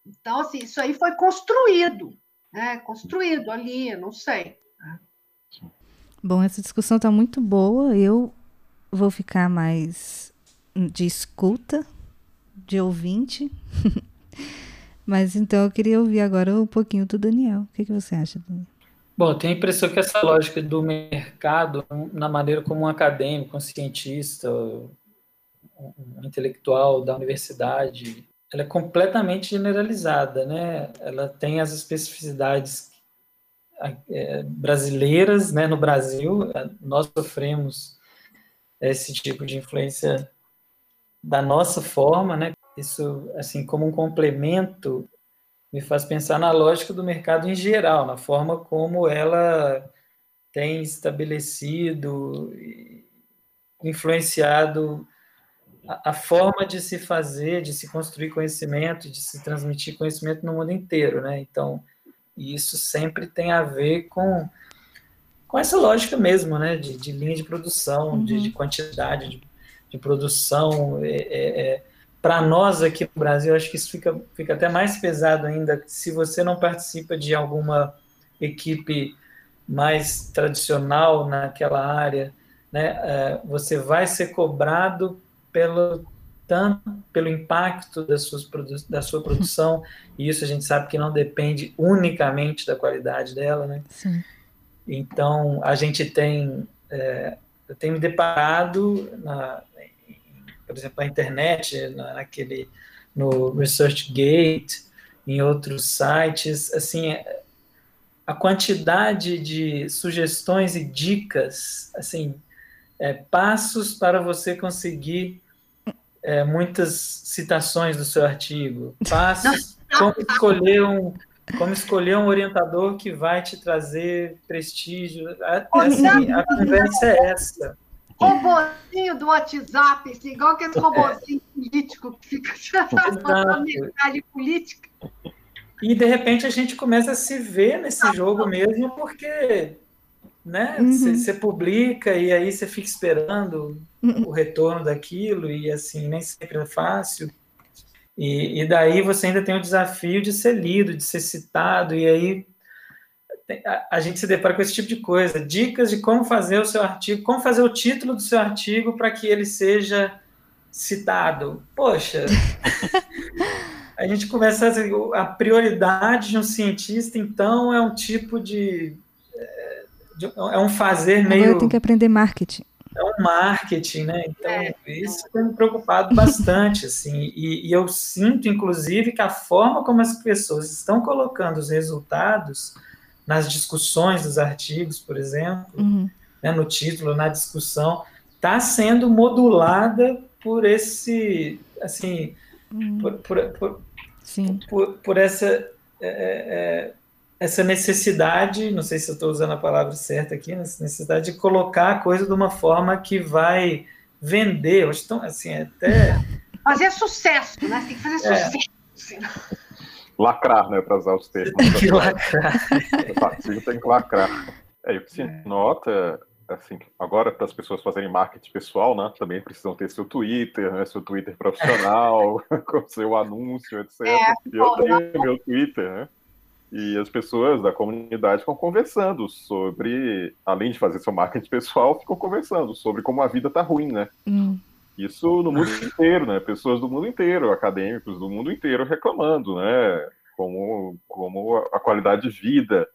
Então, 0.05 0.39
assim, 0.39 0.59
isso 0.59 0.79
aí 0.79 0.93
foi 0.93 1.15
construído, 1.15 2.09
né? 2.51 2.79
construído 2.79 3.51
ali, 3.51 3.95
não 3.95 4.11
sei. 4.11 4.57
Né? 4.79 4.99
Bom, 6.23 6.43
essa 6.43 6.61
discussão 6.61 6.97
está 6.97 7.09
muito 7.09 7.39
boa. 7.39 7.95
Eu 7.95 8.33
vou 8.91 9.09
ficar 9.09 9.49
mais 9.49 10.33
de 10.75 11.05
escuta, 11.05 11.85
de 12.55 12.79
ouvinte. 12.79 13.51
Mas 15.05 15.35
então 15.35 15.63
eu 15.63 15.71
queria 15.71 15.99
ouvir 15.99 16.19
agora 16.19 16.53
um 16.53 16.67
pouquinho 16.67 17.05
do 17.05 17.17
Daniel. 17.17 17.61
O 17.61 17.67
que, 17.73 17.85
que 17.85 17.93
você 17.93 18.15
acha, 18.15 18.39
Daniel? 18.47 18.67
Bom, 19.17 19.33
tenho 19.37 19.53
a 19.53 19.57
impressão 19.57 19.89
que 19.89 19.99
essa 19.99 20.21
lógica 20.21 20.61
do 20.61 20.81
mercado, 20.81 21.85
na 22.13 22.29
maneira 22.29 22.61
como 22.61 22.81
um 22.81 22.87
acadêmico, 22.87 23.57
um 23.57 23.59
cientista, 23.59 24.49
um 24.51 26.23
intelectual 26.23 27.03
da 27.03 27.15
universidade, 27.15 28.23
ela 28.53 28.63
é 28.63 28.65
completamente 28.65 29.49
generalizada, 29.49 30.45
né? 30.45 30.89
Ela 30.99 31.27
tem 31.27 31.59
as 31.59 31.73
especificidades 31.73 32.91
brasileiras, 34.45 35.51
né, 35.51 35.67
no 35.67 35.77
Brasil, 35.77 36.51
é, 36.51 36.69
nós 36.81 37.09
sofremos 37.15 37.97
esse 38.81 39.13
tipo 39.13 39.45
de 39.45 39.57
influência 39.57 40.29
da 41.23 41.41
nossa 41.41 41.81
forma, 41.81 42.37
né? 42.37 42.53
Isso, 42.77 43.29
assim, 43.35 43.65
como 43.65 43.85
um 43.85 43.91
complemento, 43.91 45.09
me 45.71 45.81
faz 45.81 46.05
pensar 46.05 46.39
na 46.39 46.51
lógica 46.51 46.93
do 46.93 47.03
mercado 47.03 47.49
em 47.49 47.55
geral, 47.55 48.05
na 48.05 48.17
forma 48.17 48.63
como 48.63 49.07
ela 49.07 49.89
tem 50.51 50.81
estabelecido, 50.81 52.53
influenciado 53.83 55.07
a, 55.87 56.09
a 56.09 56.13
forma 56.13 56.65
de 56.65 56.81
se 56.81 56.97
fazer, 56.97 57.61
de 57.61 57.73
se 57.73 57.89
construir 57.91 58.31
conhecimento, 58.31 59.09
de 59.09 59.19
se 59.19 59.43
transmitir 59.43 59.97
conhecimento 59.97 60.45
no 60.45 60.53
mundo 60.53 60.71
inteiro, 60.71 61.21
né? 61.21 61.39
Então, 61.39 61.83
e 62.39 62.55
isso 62.55 62.77
sempre 62.77 63.27
tem 63.27 63.51
a 63.51 63.61
ver 63.61 64.03
com, 64.03 64.49
com 65.45 65.59
essa 65.59 65.75
lógica 65.75 66.15
mesmo, 66.15 66.57
né? 66.57 66.77
De, 66.77 66.95
de 66.95 67.11
linha 67.11 67.35
de 67.35 67.43
produção, 67.43 68.11
uhum. 68.11 68.23
de, 68.23 68.41
de, 68.41 68.49
quantidade 68.49 69.29
de, 69.29 69.41
de 69.89 69.97
produção. 69.97 71.03
É, 71.03 71.09
é, 71.09 71.61
é 71.61 71.83
Para 72.21 72.41
nós 72.41 72.81
aqui 72.81 73.03
no 73.03 73.19
Brasil, 73.19 73.53
acho 73.53 73.69
que 73.69 73.75
isso 73.75 73.91
fica, 73.91 74.17
fica 74.33 74.53
até 74.53 74.69
mais 74.69 74.97
pesado 74.97 75.45
ainda 75.45 75.83
se 75.85 76.11
você 76.11 76.41
não 76.41 76.55
participa 76.55 77.17
de 77.17 77.35
alguma 77.35 77.93
equipe 78.39 79.17
mais 79.67 80.31
tradicional 80.31 81.27
naquela 81.27 81.85
área, 81.85 82.33
né? 82.71 82.99
É, 83.03 83.41
você 83.43 83.77
vai 83.77 84.07
ser 84.07 84.27
cobrado 84.27 85.21
pelo 85.51 86.05
tanto 86.49 86.91
pelo 87.13 87.29
impacto 87.29 88.03
das 88.03 88.23
suas 88.23 88.49
da 88.89 89.03
sua 89.03 89.21
produção, 89.21 89.83
e 90.17 90.27
isso 90.27 90.43
a 90.43 90.47
gente 90.47 90.65
sabe 90.65 90.87
que 90.87 90.97
não 90.97 91.13
depende 91.13 91.73
unicamente 91.77 92.65
da 92.65 92.75
qualidade 92.75 93.35
dela, 93.35 93.67
né? 93.67 93.83
Sim. 93.87 94.23
Então, 94.87 95.61
a 95.63 95.75
gente 95.75 96.03
tem, 96.03 96.67
é, 96.89 97.37
eu 97.67 97.75
tenho 97.75 97.93
me 97.93 97.99
deparado, 97.99 99.07
na, 99.23 99.61
por 100.65 100.75
exemplo, 100.75 100.95
na 100.97 101.05
internet, 101.05 101.89
na, 101.89 102.15
naquele, 102.15 102.67
no 103.15 103.51
ResearchGate, 103.51 104.85
em 105.27 105.43
outros 105.43 105.85
sites, 105.85 106.73
assim, 106.73 107.15
a 108.25 108.33
quantidade 108.33 109.37
de 109.37 109.87
sugestões 109.89 110.75
e 110.75 110.83
dicas, 110.83 111.91
assim, 111.95 112.33
é, 112.97 113.13
passos 113.13 113.93
para 113.93 114.19
você 114.21 114.55
conseguir 114.55 115.39
é, 116.23 116.43
muitas 116.43 117.21
citações 117.25 117.97
do 117.97 118.05
seu 118.05 118.25
artigo. 118.25 118.95
Passos 119.07 119.77
como 119.97 120.15
escolher 120.17 120.83
um 120.83 121.13
como 121.57 121.73
escolher 121.73 122.15
um 122.15 122.27
orientador 122.27 122.95
que 122.95 123.11
vai 123.11 123.41
te 123.41 123.57
trazer 123.57 124.37
prestígio. 124.47 125.35
Assim, 125.73 126.31
a 126.31 126.45
conversa 126.45 127.07
é 127.07 127.25
essa. 127.31 127.77
Robozinho 128.19 129.17
do 129.17 129.27
WhatsApp, 129.27 130.11
assim, 130.11 130.33
igual 130.33 130.51
aquele 130.51 130.77
robozinho 130.77 131.41
é. 131.41 131.55
político 131.55 132.19
que 132.21 132.27
fica 132.27 132.53
mensagem 133.65 134.23
política. 134.31 134.89
E 135.81 135.95
de 135.95 136.05
repente 136.05 136.45
a 136.45 136.49
gente 136.49 136.75
começa 136.75 137.11
a 137.11 137.15
se 137.15 137.39
ver 137.39 137.79
nesse 137.79 138.05
jogo 138.13 138.45
mesmo, 138.45 138.91
porque 138.91 139.77
né? 140.49 140.77
Você 140.79 141.31
uhum. 141.31 141.39
publica 141.39 142.13
e 142.15 142.31
aí 142.31 142.51
você 142.51 142.65
fica 142.65 142.87
esperando 142.87 143.79
uhum. 144.01 144.27
o 144.27 144.31
retorno 144.31 144.83
daquilo, 144.83 145.49
e 145.49 145.71
assim, 145.71 146.07
nem 146.07 146.21
sempre 146.21 146.57
é 146.57 146.65
fácil. 146.65 147.29
E, 148.17 148.61
e 148.61 148.67
daí 148.67 149.01
você 149.01 149.27
ainda 149.27 149.43
tem 149.43 149.55
o 149.55 149.61
desafio 149.61 150.21
de 150.21 150.33
ser 150.33 150.53
lido, 150.53 150.95
de 150.95 151.03
ser 151.03 151.19
citado, 151.19 151.93
e 151.93 152.05
aí 152.07 152.47
a, 153.65 153.97
a 153.97 153.99
gente 153.99 154.19
se 154.19 154.25
depara 154.25 154.55
com 154.55 154.61
esse 154.61 154.73
tipo 154.73 154.87
de 154.87 154.97
coisa. 154.97 155.39
Dicas 155.39 155.91
de 155.91 155.99
como 155.99 156.25
fazer 156.25 156.59
o 156.59 156.65
seu 156.65 156.81
artigo, 156.81 157.21
como 157.21 157.41
fazer 157.41 157.61
o 157.61 157.69
título 157.69 158.15
do 158.15 158.21
seu 158.21 158.39
artigo 158.39 158.97
para 158.97 159.11
que 159.11 159.27
ele 159.27 159.45
seja 159.45 160.19
citado. 160.71 161.61
Poxa, 161.75 162.25
a 163.95 164.07
gente 164.07 164.25
começa 164.25 164.67
a, 164.67 165.21
a 165.21 165.25
prioridade 165.25 166.29
de 166.29 166.37
um 166.39 166.43
cientista, 166.43 167.19
então, 167.19 167.71
é 167.71 167.79
um 167.79 167.93
tipo 167.93 168.39
de 168.39 168.97
é 170.25 170.59
um 170.59 170.69
fazer 170.69 171.27
meio. 171.27 171.43
Agora 171.45 171.59
tem 171.59 171.69
que 171.69 171.77
aprender 171.77 172.07
marketing. 172.07 172.63
É 172.95 173.03
um 173.03 173.23
marketing, 173.23 174.03
né? 174.05 174.23
Então, 174.27 174.51
é. 174.51 174.73
isso 174.87 175.23
tem 175.31 175.43
me 175.43 175.53
preocupado 175.53 176.13
bastante, 176.15 176.85
assim. 176.87 177.31
E, 177.35 177.67
e, 177.67 177.71
eu 177.71 177.87
sinto, 177.87 178.47
inclusive, 178.47 179.11
que 179.11 179.21
a 179.21 179.29
forma 179.29 179.83
como 179.83 180.01
as 180.01 180.21
pessoas 180.23 180.71
estão 180.71 181.01
colocando 181.01 181.57
os 181.57 181.69
resultados 181.69 182.73
nas 183.25 183.51
discussões 183.51 184.23
dos 184.23 184.37
artigos, 184.37 184.99
por 184.99 185.15
exemplo, 185.15 185.67
uhum. 185.77 186.09
né, 186.41 186.51
no 186.51 186.65
título, 186.65 187.15
na 187.15 187.27
discussão, 187.27 188.03
está 188.35 188.59
sendo 188.59 189.09
modulada 189.09 190.19
por 190.41 190.65
esse, 190.65 191.59
assim, 191.81 192.33
uhum. 192.71 192.97
por, 192.97 193.13
por, 193.19 193.49
por, 193.59 193.81
por, 194.67 194.93
por 194.93 195.17
essa 195.17 195.45
é, 196.01 196.07
é, 196.07 196.93
essa 197.39 197.63
necessidade, 197.63 198.69
não 198.69 198.83
sei 198.83 198.99
se 198.99 199.09
eu 199.09 199.13
estou 199.13 199.29
usando 199.29 199.53
a 199.53 199.57
palavra 199.57 199.93
certa 199.93 200.35
aqui, 200.35 200.51
essa 200.51 200.83
necessidade 200.83 201.31
de 201.31 201.37
colocar 201.37 201.91
a 201.91 201.99
coisa 201.99 202.25
de 202.25 202.33
uma 202.33 202.49
forma 202.49 202.97
que 202.97 203.17
vai 203.17 203.85
vender. 204.21 204.83
Eu 204.83 204.89
acho 204.89 205.07
tão, 205.07 205.23
assim, 205.23 205.51
é 205.51 205.61
até. 205.61 206.19
Fazer 206.63 206.91
sucesso, 206.91 207.57
né? 207.67 207.83
Tem 207.87 207.95
que 207.95 208.03
fazer 208.03 208.27
é. 208.27 208.35
sucesso. 208.35 209.57
Lacrar, 210.19 210.69
né? 210.69 210.81
Para 210.81 210.97
usar 210.97 211.15
os 211.15 211.29
termos. 211.29 211.55
Tem 211.55 211.73
que 211.73 211.89
lacrar. 211.89 212.53
O 213.19 213.25
artigo 213.25 213.61
tem 213.61 213.79
que 213.79 213.87
lacrar. 213.87 214.53
É, 214.85 214.97
o 214.97 215.01
que 215.03 215.11
se 215.11 215.23
nota, 215.45 216.19
assim, 216.47 216.77
agora 216.99 217.31
para 217.31 217.45
as 217.45 217.53
pessoas 217.53 217.81
fazerem 217.81 218.11
marketing 218.11 218.51
pessoal, 218.51 218.95
né? 218.95 219.11
Também 219.17 219.41
precisam 219.41 219.73
ter 219.73 219.89
seu 219.89 220.05
Twitter, 220.05 220.71
né? 220.71 220.85
Seu 220.85 221.01
Twitter 221.01 221.35
profissional, 221.37 222.43
com 222.67 222.87
seu 222.87 223.15
anúncio, 223.15 223.79
etc. 223.79 224.01
É, 224.01 224.33
eu 224.53 224.75
tenho 224.75 225.21
meu 225.21 225.39
Twitter, 225.39 225.89
né? 225.89 226.09
E 226.71 226.97
as 226.97 227.09
pessoas 227.09 227.61
da 227.61 227.71
comunidade 227.71 228.41
ficam 228.41 228.55
conversando 228.55 229.27
sobre, 229.27 230.35
além 230.45 230.71
de 230.71 230.79
fazer 230.79 230.99
seu 230.99 231.11
marketing 231.11 231.49
pessoal, 231.49 231.99
ficam 231.99 232.15
conversando 232.15 232.75
sobre 232.75 233.01
como 233.01 233.21
a 233.21 233.27
vida 233.27 233.49
tá 233.49 233.61
ruim, 233.61 233.91
né? 233.91 234.09
Hum. 234.27 234.57
Isso 234.97 235.41
no 235.41 235.51
mundo 235.51 235.69
inteiro, 235.83 236.25
né? 236.25 236.39
Pessoas 236.39 236.79
do 236.79 236.89
mundo 236.89 237.07
inteiro, 237.07 237.51
acadêmicos 237.51 238.19
do 238.19 238.29
mundo 238.29 238.51
inteiro 238.51 238.83
reclamando, 238.83 239.55
né? 239.55 240.09
Como, 240.35 240.97
como 241.07 241.57
a 241.71 241.79
qualidade 241.79 242.23
de 242.23 242.29
vida 242.29 242.87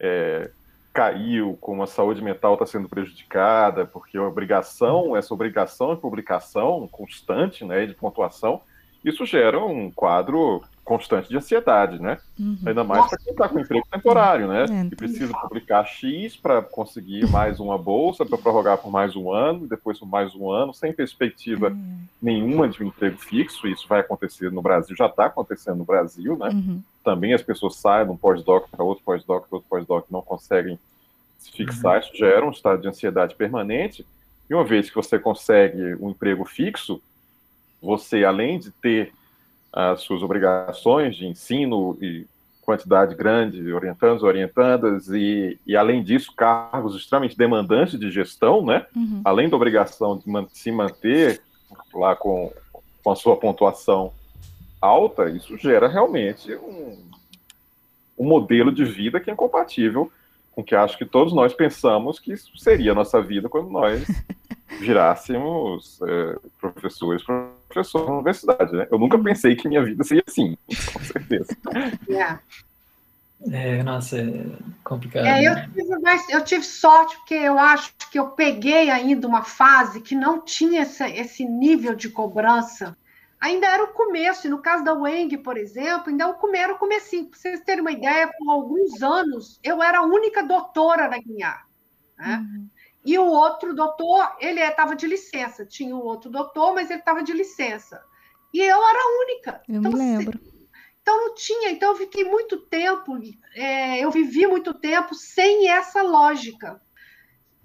é, 0.00 0.50
caiu, 0.92 1.56
como 1.60 1.82
a 1.82 1.86
saúde 1.86 2.22
mental 2.22 2.54
está 2.54 2.66
sendo 2.66 2.88
prejudicada, 2.88 3.86
porque 3.86 4.18
a 4.18 4.22
obrigação, 4.22 5.16
essa 5.16 5.32
obrigação 5.32 5.94
de 5.94 6.00
publicação 6.00 6.86
constante, 6.88 7.64
né, 7.64 7.86
de 7.86 7.94
pontuação, 7.94 8.60
isso 9.04 9.24
gera 9.24 9.58
um 9.58 9.90
quadro 9.90 10.62
constante 10.84 11.28
de 11.28 11.36
ansiedade, 11.36 12.00
né? 12.00 12.18
Uhum. 12.38 12.58
Ainda 12.66 12.82
mais 12.82 13.08
para 13.08 13.18
quem 13.18 13.32
está 13.32 13.48
com 13.48 13.60
emprego 13.60 13.86
temporário, 13.90 14.48
né? 14.48 14.64
É, 14.64 14.88
que 14.88 14.96
precisa 14.96 15.32
publicar 15.32 15.84
X 15.84 16.36
para 16.36 16.60
conseguir 16.60 17.28
mais 17.30 17.60
uma 17.60 17.78
bolsa, 17.78 18.26
para 18.26 18.36
prorrogar 18.36 18.78
por 18.78 18.90
mais 18.90 19.14
um 19.14 19.30
ano, 19.30 19.66
depois 19.66 19.98
por 19.98 20.06
mais 20.06 20.34
um 20.34 20.50
ano, 20.50 20.74
sem 20.74 20.92
perspectiva 20.92 21.68
uhum. 21.68 21.98
nenhuma 22.20 22.68
de 22.68 22.82
um 22.82 22.88
emprego 22.88 23.16
fixo. 23.18 23.68
Isso 23.68 23.86
vai 23.86 24.00
acontecer 24.00 24.50
no 24.50 24.60
Brasil, 24.60 24.96
já 24.96 25.06
está 25.06 25.26
acontecendo 25.26 25.78
no 25.78 25.84
Brasil, 25.84 26.36
né? 26.36 26.48
Uhum. 26.48 26.82
Também 27.04 27.32
as 27.32 27.42
pessoas 27.42 27.76
saem 27.76 28.06
de 28.06 28.12
um 28.12 28.16
pós-doc 28.16 28.68
para 28.68 28.84
outro 28.84 29.04
pós-doc, 29.04 29.46
para 29.48 29.56
outro 29.56 29.68
pós-doc, 29.70 30.06
não 30.10 30.22
conseguem 30.22 30.78
se 31.38 31.52
fixar. 31.52 31.94
Uhum. 31.94 32.00
Isso 32.00 32.16
gera 32.16 32.44
um 32.44 32.50
estado 32.50 32.82
de 32.82 32.88
ansiedade 32.88 33.36
permanente. 33.36 34.04
E 34.50 34.54
uma 34.54 34.64
vez 34.64 34.90
que 34.90 34.96
você 34.96 35.16
consegue 35.16 35.94
um 36.00 36.10
emprego 36.10 36.44
fixo, 36.44 37.00
você, 37.80 38.24
além 38.24 38.58
de 38.58 38.70
ter 38.72 39.12
as 39.72 40.02
suas 40.02 40.22
obrigações 40.22 41.16
de 41.16 41.26
ensino 41.26 41.96
e 42.00 42.26
quantidade 42.60 43.14
grande, 43.14 43.72
orientandos, 43.72 44.22
orientandas, 44.22 45.08
e, 45.08 45.58
e 45.66 45.76
além 45.76 46.02
disso, 46.02 46.32
cargos 46.36 46.94
extremamente 46.94 47.36
demandantes 47.36 47.98
de 47.98 48.10
gestão, 48.10 48.64
né? 48.64 48.86
Uhum. 48.94 49.20
Além 49.24 49.48
da 49.48 49.56
obrigação 49.56 50.16
de 50.16 50.28
man 50.28 50.46
se 50.52 50.70
manter 50.70 51.42
lá 51.92 52.14
com, 52.14 52.52
com 53.02 53.10
a 53.10 53.16
sua 53.16 53.36
pontuação 53.36 54.12
alta, 54.80 55.28
isso 55.28 55.56
gera 55.58 55.88
realmente 55.88 56.54
um, 56.54 56.98
um 58.18 58.24
modelo 58.24 58.70
de 58.70 58.84
vida 58.84 59.20
que 59.20 59.30
é 59.30 59.32
incompatível 59.32 60.10
com 60.52 60.60
o 60.60 60.64
que 60.64 60.74
acho 60.74 60.98
que 60.98 61.06
todos 61.06 61.32
nós 61.32 61.54
pensamos 61.54 62.18
que 62.18 62.36
seria 62.56 62.92
a 62.92 62.94
nossa 62.94 63.20
vida 63.22 63.48
quando 63.48 63.70
nós 63.70 64.04
virássemos 64.78 66.00
é, 66.02 66.38
professores, 66.60 67.22
professores 67.72 68.06
na 68.06 68.14
universidade, 68.14 68.72
né? 68.72 68.86
Eu 68.90 68.98
nunca 68.98 69.16
uhum. 69.16 69.22
pensei 69.22 69.56
que 69.56 69.68
minha 69.68 69.84
vida 69.84 70.04
seria 70.04 70.24
assim, 70.26 70.56
com 70.92 71.00
certeza. 71.00 71.56
Yeah. 72.08 72.40
É, 73.50 73.82
nossa, 73.82 74.20
é 74.20 74.46
complicado. 74.84 75.26
É, 75.26 75.42
eu, 75.44 75.54
tive, 75.72 75.98
mas 76.00 76.28
eu 76.28 76.44
tive 76.44 76.64
sorte, 76.64 77.16
porque 77.16 77.34
eu 77.34 77.58
acho 77.58 77.92
que 78.10 78.18
eu 78.18 78.28
peguei 78.28 78.90
ainda 78.90 79.26
uma 79.26 79.42
fase 79.42 80.00
que 80.00 80.14
não 80.14 80.40
tinha 80.40 80.82
essa, 80.82 81.08
esse 81.08 81.44
nível 81.44 81.94
de 81.94 82.08
cobrança. 82.08 82.96
Ainda 83.40 83.66
era 83.66 83.82
o 83.82 83.88
começo, 83.88 84.46
e 84.46 84.50
no 84.50 84.58
caso 84.58 84.84
da 84.84 84.92
Weng, 84.92 85.36
por 85.38 85.56
exemplo, 85.56 86.10
ainda 86.10 86.32
era 86.56 86.74
o 86.74 86.78
comecinho. 86.78 87.26
Para 87.26 87.38
vocês 87.38 87.60
terem 87.62 87.80
uma 87.80 87.90
ideia, 87.90 88.30
por 88.38 88.52
alguns 88.52 89.02
anos, 89.02 89.58
eu 89.64 89.82
era 89.82 89.98
a 89.98 90.06
única 90.06 90.44
doutora 90.44 91.08
na 91.08 91.18
Guinhar. 91.18 91.66
Né? 92.16 92.36
Uhum. 92.36 92.68
E 93.04 93.18
o 93.18 93.26
outro 93.26 93.74
doutor, 93.74 94.36
ele 94.38 94.60
estava 94.60 94.94
de 94.94 95.06
licença. 95.06 95.66
Tinha 95.66 95.94
o 95.94 96.04
outro 96.04 96.30
doutor, 96.30 96.74
mas 96.74 96.90
ele 96.90 97.00
estava 97.00 97.22
de 97.22 97.32
licença. 97.32 98.02
E 98.52 98.60
eu 98.60 98.76
era 98.76 98.98
a 98.98 99.20
única. 99.22 99.62
Eu 99.68 99.80
então, 99.80 99.92
me 99.92 99.98
lembro. 99.98 100.40
Então 101.00 101.20
não 101.20 101.34
tinha. 101.34 101.70
Então 101.70 101.90
eu 101.90 101.96
fiquei 101.96 102.24
muito 102.24 102.58
tempo, 102.66 103.18
é, 103.54 103.98
eu 103.98 104.10
vivi 104.10 104.46
muito 104.46 104.72
tempo 104.72 105.14
sem 105.14 105.68
essa 105.68 106.02
lógica. 106.02 106.80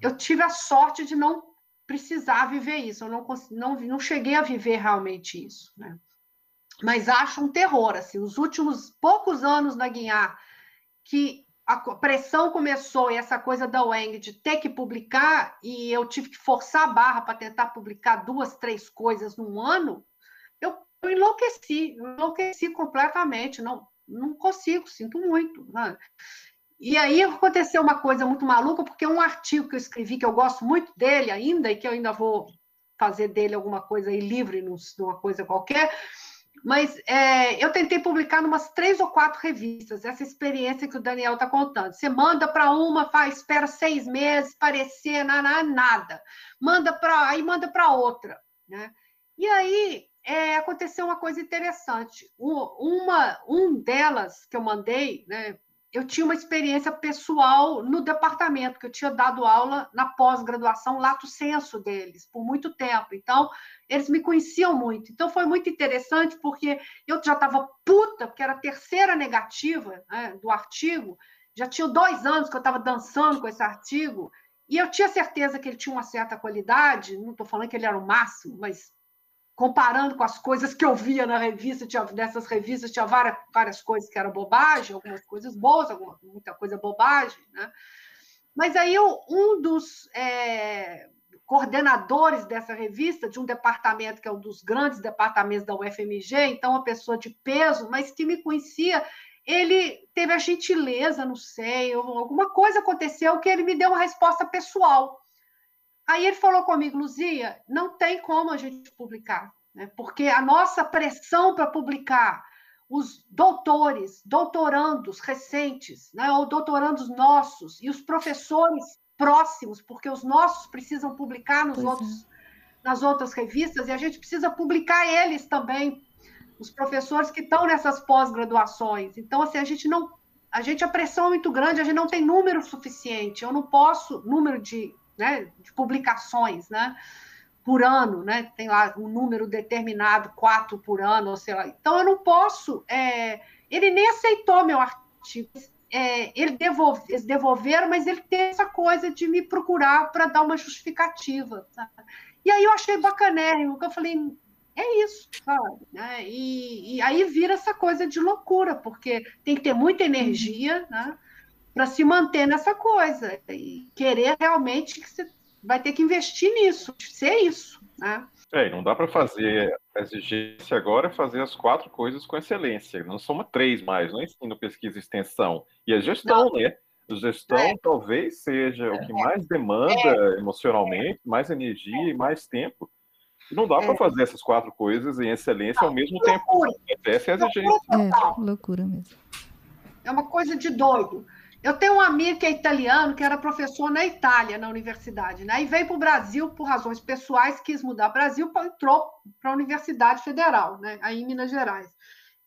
Eu 0.02 0.18
tive 0.18 0.42
a 0.42 0.50
sorte 0.50 1.06
de 1.06 1.16
não 1.16 1.44
precisar 1.86 2.48
viver 2.48 2.78
isso. 2.78 3.04
Eu 3.04 3.10
não, 3.10 3.26
não, 3.52 3.80
não 3.80 4.00
cheguei 4.00 4.36
a 4.36 4.42
viver 4.42 4.78
realmente 4.78 5.44
isso. 5.44 5.72
Né? 5.78 5.98
Mas 6.82 7.08
acho 7.08 7.42
um 7.44 7.52
terror. 7.52 7.96
Assim, 7.96 8.20
os 8.20 8.38
últimos 8.38 8.90
poucos 9.00 9.44
anos 9.44 9.76
na 9.76 9.88
Guiar, 9.88 10.40
que 11.04 11.47
a 11.68 11.78
pressão 11.96 12.50
começou 12.50 13.12
e 13.12 13.18
essa 13.18 13.38
coisa 13.38 13.68
da 13.68 13.84
Wang 13.84 14.18
de 14.20 14.32
ter 14.32 14.58
que 14.58 14.70
publicar 14.70 15.60
e 15.62 15.92
eu 15.92 16.08
tive 16.08 16.30
que 16.30 16.38
forçar 16.38 16.84
a 16.84 16.94
barra 16.94 17.22
para 17.22 17.36
tentar 17.36 17.68
publicar 17.68 18.24
duas, 18.24 18.56
três 18.56 18.90
coisas 18.90 19.36
num 19.36 19.60
ano, 19.60 20.06
eu, 20.62 20.78
eu 21.04 21.12
enlouqueci, 21.12 21.98
enlouqueci 21.98 22.70
completamente, 22.70 23.62
não, 23.62 23.86
não 24.08 24.34
consigo, 24.34 24.88
sinto 24.88 25.20
muito. 25.20 25.70
Né? 25.74 25.98
E 26.80 26.96
aí 26.96 27.22
aconteceu 27.22 27.82
uma 27.82 28.00
coisa 28.00 28.26
muito 28.26 28.46
maluca, 28.46 28.86
porque 28.86 29.06
um 29.06 29.20
artigo 29.20 29.68
que 29.68 29.76
eu 29.76 29.80
escrevi, 29.80 30.18
que 30.18 30.26
eu 30.26 30.32
gosto 30.32 30.64
muito 30.64 30.94
dele 30.96 31.32
ainda, 31.32 31.70
e 31.70 31.76
que 31.76 31.86
eu 31.86 31.92
ainda 31.92 32.14
vou 32.14 32.48
fazer 32.98 33.28
dele 33.28 33.56
alguma 33.56 33.82
coisa 33.82 34.10
aí 34.10 34.22
livre, 34.22 34.62
numa 34.62 35.20
coisa 35.20 35.44
qualquer, 35.44 35.92
mas 36.64 36.98
é, 37.08 37.64
eu 37.64 37.72
tentei 37.72 38.00
publicar 38.00 38.42
em 38.42 38.46
umas 38.46 38.70
três 38.72 39.00
ou 39.00 39.08
quatro 39.08 39.40
revistas, 39.42 40.06
essa 40.06 40.24
experiência 40.24 40.88
que 40.88 40.98
o 40.98 41.02
Daniel 41.02 41.34
está 41.34 41.48
contando. 41.48 41.94
Você 41.94 42.10
manda 42.10 42.48
para 42.48 42.72
uma, 42.72 43.10
faz, 43.10 43.38
espera 43.38 43.68
seis 43.68 44.06
meses, 44.06 44.56
parecer, 44.56 45.24
nada, 45.24 45.64
nada. 45.64 46.22
Manda 46.60 46.94
para, 46.94 47.30
aí 47.30 47.42
manda 47.42 47.68
para 47.72 47.94
outra. 47.94 48.40
Né? 48.68 48.92
E 49.38 49.46
aí 49.48 50.06
é, 50.26 50.58
aconteceu 50.58 51.06
uma 51.06 51.16
coisa 51.16 51.40
interessante. 51.40 52.30
uma, 52.38 53.40
um 53.48 53.82
delas 53.82 54.46
que 54.46 54.58
eu 54.58 54.62
mandei, 54.62 55.26
né, 55.28 55.58
eu 55.94 56.06
tinha 56.06 56.26
uma 56.26 56.34
experiência 56.34 56.92
pessoal 56.92 57.82
no 57.82 58.02
departamento, 58.02 58.78
que 58.78 58.86
eu 58.86 58.92
tinha 58.92 59.10
dado 59.10 59.46
aula 59.46 59.90
na 59.94 60.06
pós-graduação, 60.06 61.00
lato 61.00 61.26
senso 61.26 61.80
deles, 61.80 62.28
por 62.30 62.44
muito 62.44 62.74
tempo. 62.76 63.08
Então, 63.14 63.50
eles 63.90 64.10
me 64.10 64.20
conheciam 64.20 64.76
muito. 64.76 65.12
Então, 65.12 65.30
foi 65.30 65.46
muito 65.46 65.70
interessante, 65.70 66.38
porque 66.42 66.80
eu 67.06 67.22
já 67.24 67.34
estava 67.34 67.68
puta, 67.86 68.28
porque 68.28 68.44
era 68.44 68.54
a 68.54 68.60
terceira 68.60 69.16
negativa 69.16 70.04
né, 70.10 70.38
do 70.42 70.50
artigo, 70.52 71.18
já 71.56 71.68
tinha 71.68 71.88
dois 71.88 72.26
anos 72.26 72.50
que 72.50 72.56
eu 72.56 72.60
estava 72.60 72.80
dançando 72.80 73.42
com 73.42 73.48
esse 73.48 73.64
artigo, 73.64 74.32
e 74.70 74.78
eu 74.78 74.92
tinha 74.92 75.08
certeza 75.08 75.58
que 75.58 75.70
ele 75.70 75.78
tinha 75.78 75.94
uma 75.94 76.04
certa 76.04 76.38
qualidade, 76.38 77.18
não 77.18 77.32
estou 77.32 77.46
falando 77.46 77.70
que 77.70 77.76
ele 77.76 77.86
era 77.86 77.98
o 77.98 78.06
máximo, 78.06 78.58
mas 78.58 78.92
comparando 79.56 80.16
com 80.16 80.24
as 80.24 80.38
coisas 80.38 80.76
que 80.76 80.86
eu 80.86 80.94
via 80.94 81.26
na 81.26 81.40
revista, 81.40 81.88
tinha, 81.88 82.04
nessas 82.14 82.46
revistas 82.46 82.92
tinha 82.92 83.08
várias, 83.08 83.36
várias 83.52 83.82
coisas 83.82 84.08
que 84.08 84.20
eram 84.20 84.32
bobagem, 84.32 84.94
algumas 84.94 85.26
coisas 85.26 85.56
boas, 85.56 85.90
alguma, 85.90 86.20
muita 86.22 86.54
coisa 86.54 86.78
bobagem, 86.78 87.44
né? 87.54 87.72
Mas 88.56 88.76
aí 88.76 88.98
um 89.00 89.62
dos 89.62 90.10
é, 90.14 90.37
coordenadores 91.48 92.46
dessa 92.46 92.74
revista, 92.74 93.30
de 93.30 93.40
um 93.40 93.46
departamento 93.46 94.22
que 94.22 94.28
é 94.28 94.32
um 94.32 94.40
dos 94.40 94.62
grandes 94.62 95.00
departamentos 95.00 95.66
da 95.66 95.74
UFMG, 95.74 96.36
então 96.48 96.72
uma 96.72 96.84
pessoa 96.84 97.18
de 97.18 97.30
peso, 97.30 97.90
mas 97.90 98.12
que 98.12 98.26
me 98.26 98.44
conhecia, 98.44 99.04
ele 99.46 99.98
teve 100.14 100.34
a 100.34 100.38
gentileza, 100.38 101.26
não 101.26 101.38
sei, 101.38 101.94
alguma 101.94 102.50
coisa 102.50 102.80
aconteceu 102.80 103.40
que 103.40 103.48
ele 103.48 103.64
me 103.64 103.76
deu 103.76 103.92
uma 103.92 104.00
resposta 104.00 104.46
pessoal. 104.46 105.18
Aí 106.06 106.26
ele 106.26 106.36
falou 106.36 106.64
comigo, 106.64 106.98
Luzia, 106.98 107.58
não 107.68 107.98
tem 107.98 108.22
como 108.22 108.52
a 108.52 108.58
gente 108.58 108.92
publicar, 108.92 109.50
né? 109.74 109.90
porque 109.96 110.28
a 110.28 110.42
nossa 110.42 110.84
pressão 110.84 111.56
para 111.56 111.68
publicar 111.68 112.44
os 112.90 113.26
doutores, 113.30 114.22
doutorandos 114.26 115.22
recentes, 115.22 116.12
né? 116.14 116.30
ou 116.30 116.46
doutorandos 116.46 117.08
nossos, 117.08 117.82
e 117.82 117.90
os 117.90 118.02
professores 118.02 118.84
próximos, 119.18 119.82
porque 119.82 120.10
os 120.10 120.24
nossos 120.24 120.68
precisam 120.68 121.16
publicar 121.16 121.66
nos 121.66 121.84
outros, 121.84 122.24
é. 122.24 122.88
nas 122.88 123.02
outras 123.04 123.34
revistas, 123.34 123.88
e 123.88 123.92
a 123.92 123.98
gente 123.98 124.20
precisa 124.20 124.50
publicar 124.50 125.06
eles 125.06 125.46
também, 125.46 126.06
os 126.60 126.70
professores 126.70 127.32
que 127.32 127.42
estão 127.42 127.66
nessas 127.66 128.00
pós-graduações. 128.00 129.18
Então, 129.18 129.42
assim, 129.42 129.58
a 129.58 129.64
gente 129.64 129.88
não. 129.88 130.16
A 130.52 130.62
gente, 130.62 130.84
a 130.84 130.88
pressão 130.88 131.26
é 131.26 131.30
muito 131.30 131.52
grande, 131.52 131.82
a 131.82 131.84
gente 131.84 131.96
não 131.96 132.08
tem 132.08 132.24
número 132.24 132.64
suficiente. 132.64 133.44
Eu 133.44 133.52
não 133.52 133.64
posso, 133.64 134.24
número 134.26 134.60
de 134.60 134.94
né, 135.18 135.52
de 135.60 135.74
publicações, 135.74 136.70
né, 136.70 136.96
por 137.66 137.84
ano, 137.84 138.24
né, 138.24 138.52
tem 138.56 138.70
lá 138.70 138.94
um 138.98 139.10
número 139.10 139.48
determinado, 139.48 140.30
quatro 140.36 140.78
por 140.78 141.02
ano, 141.02 141.32
ou 141.32 141.38
sei 141.38 141.54
lá. 141.54 141.68
Então, 141.68 141.98
eu 141.98 142.06
não 142.06 142.18
posso. 142.20 142.86
É, 142.88 143.42
ele 143.70 143.90
nem 143.90 144.08
aceitou 144.10 144.64
meu 144.64 144.80
artigo. 144.80 145.50
É, 145.92 146.40
ele 146.40 146.58
devolve, 146.58 147.02
eles 147.10 147.24
devolveram, 147.24 147.90
mas 147.90 148.06
ele 148.08 148.22
tem 148.22 148.42
essa 148.42 148.66
coisa 148.66 149.10
de 149.10 149.28
me 149.28 149.42
procurar 149.42 150.12
para 150.12 150.26
dar 150.26 150.42
uma 150.42 150.58
justificativa. 150.58 151.68
Sabe? 151.72 151.92
E 152.44 152.52
aí 152.52 152.64
eu 152.64 152.72
achei 152.72 152.98
bacanérrimo, 152.98 153.80
que 153.80 153.86
eu 153.86 153.92
falei, 153.92 154.18
é 154.76 155.04
isso, 155.04 155.30
sabe? 155.44 155.78
Né? 155.92 156.24
E, 156.28 156.96
e, 156.96 157.02
aí 157.02 157.24
vira 157.24 157.54
essa 157.54 157.74
coisa 157.74 158.06
de 158.06 158.20
loucura, 158.20 158.76
porque 158.76 159.24
tem 159.44 159.56
que 159.56 159.62
ter 159.62 159.74
muita 159.74 160.04
energia, 160.04 160.86
né? 160.90 161.18
para 161.78 161.86
se 161.86 162.04
manter 162.04 162.48
nessa 162.48 162.74
coisa 162.74 163.40
e 163.48 163.88
querer 163.96 164.36
realmente 164.40 165.00
que 165.00 165.08
você 165.08 165.30
vai 165.64 165.80
ter 165.80 165.94
que 165.94 166.02
investir 166.02 166.52
nisso, 166.52 166.96
ser 167.00 167.36
isso, 167.42 167.80
né? 168.00 168.26
É, 168.54 168.70
não 168.70 168.82
dá 168.82 168.96
para 168.96 169.08
fazer 169.08 169.76
a 169.96 170.02
exigência 170.02 170.78
agora 170.78 171.08
é 171.08 171.12
fazer 171.12 171.42
as 171.42 171.54
quatro 171.54 171.90
coisas 171.90 172.26
com 172.26 172.38
excelência. 172.38 173.04
Não 173.04 173.20
são 173.20 173.44
três 173.44 173.82
mais, 173.82 174.12
não 174.12 174.22
é 174.22 174.24
ensino, 174.24 174.58
pesquisa 174.58 174.98
e 174.98 175.00
extensão. 175.00 175.66
E 175.86 175.94
a 175.94 176.00
gestão, 176.00 176.46
não. 176.46 176.60
né? 176.60 176.74
A 177.10 177.16
gestão 177.16 177.58
é. 177.58 177.74
talvez 177.82 178.44
seja 178.44 178.92
o 178.92 179.00
que 179.06 179.14
mais 179.14 179.46
demanda 179.48 179.94
é. 179.94 180.40
emocionalmente, 180.40 181.20
mais 181.26 181.50
energia 181.50 182.10
e 182.10 182.14
mais 182.14 182.48
tempo. 182.48 182.90
E 183.52 183.56
não 183.56 183.68
dá 183.68 183.78
para 183.78 183.94
é. 183.94 183.98
fazer 183.98 184.24
essas 184.24 184.42
quatro 184.42 184.72
coisas 184.72 185.20
em 185.20 185.30
excelência 185.30 185.82
não, 185.82 185.90
ao 185.90 185.94
mesmo 185.94 186.18
loucura. 186.18 186.72
tempo. 186.86 187.02
Essa 187.06 187.32
é 187.32 187.34
a 187.34 187.38
exigência. 187.38 187.80
É, 187.94 188.42
loucura 188.42 188.86
mesmo. 188.86 189.18
É 190.04 190.12
uma 190.12 190.26
coisa 190.26 190.56
de 190.56 190.70
doido. 190.70 191.26
Eu 191.68 191.78
tenho 191.78 191.96
um 191.96 192.00
amigo 192.00 192.40
que 192.40 192.46
é 192.46 192.52
italiano, 192.52 193.14
que 193.14 193.22
era 193.22 193.38
professor 193.38 193.92
na 193.92 194.06
Itália, 194.06 194.58
na 194.58 194.70
universidade, 194.70 195.44
né? 195.44 195.62
E 195.62 195.66
veio 195.66 195.86
para 195.86 195.96
o 195.98 196.00
Brasil 196.00 196.50
por 196.52 196.64
razões 196.64 196.98
pessoais, 196.98 197.60
quis 197.60 197.84
mudar 197.84 198.08
Brasil, 198.08 198.50
entrou 198.56 199.12
para 199.42 199.52
a 199.52 199.54
Universidade 199.54 200.24
Federal, 200.24 200.80
né? 200.80 200.98
Aí 201.02 201.22
em 201.22 201.26
Minas 201.26 201.52
Gerais. 201.52 201.86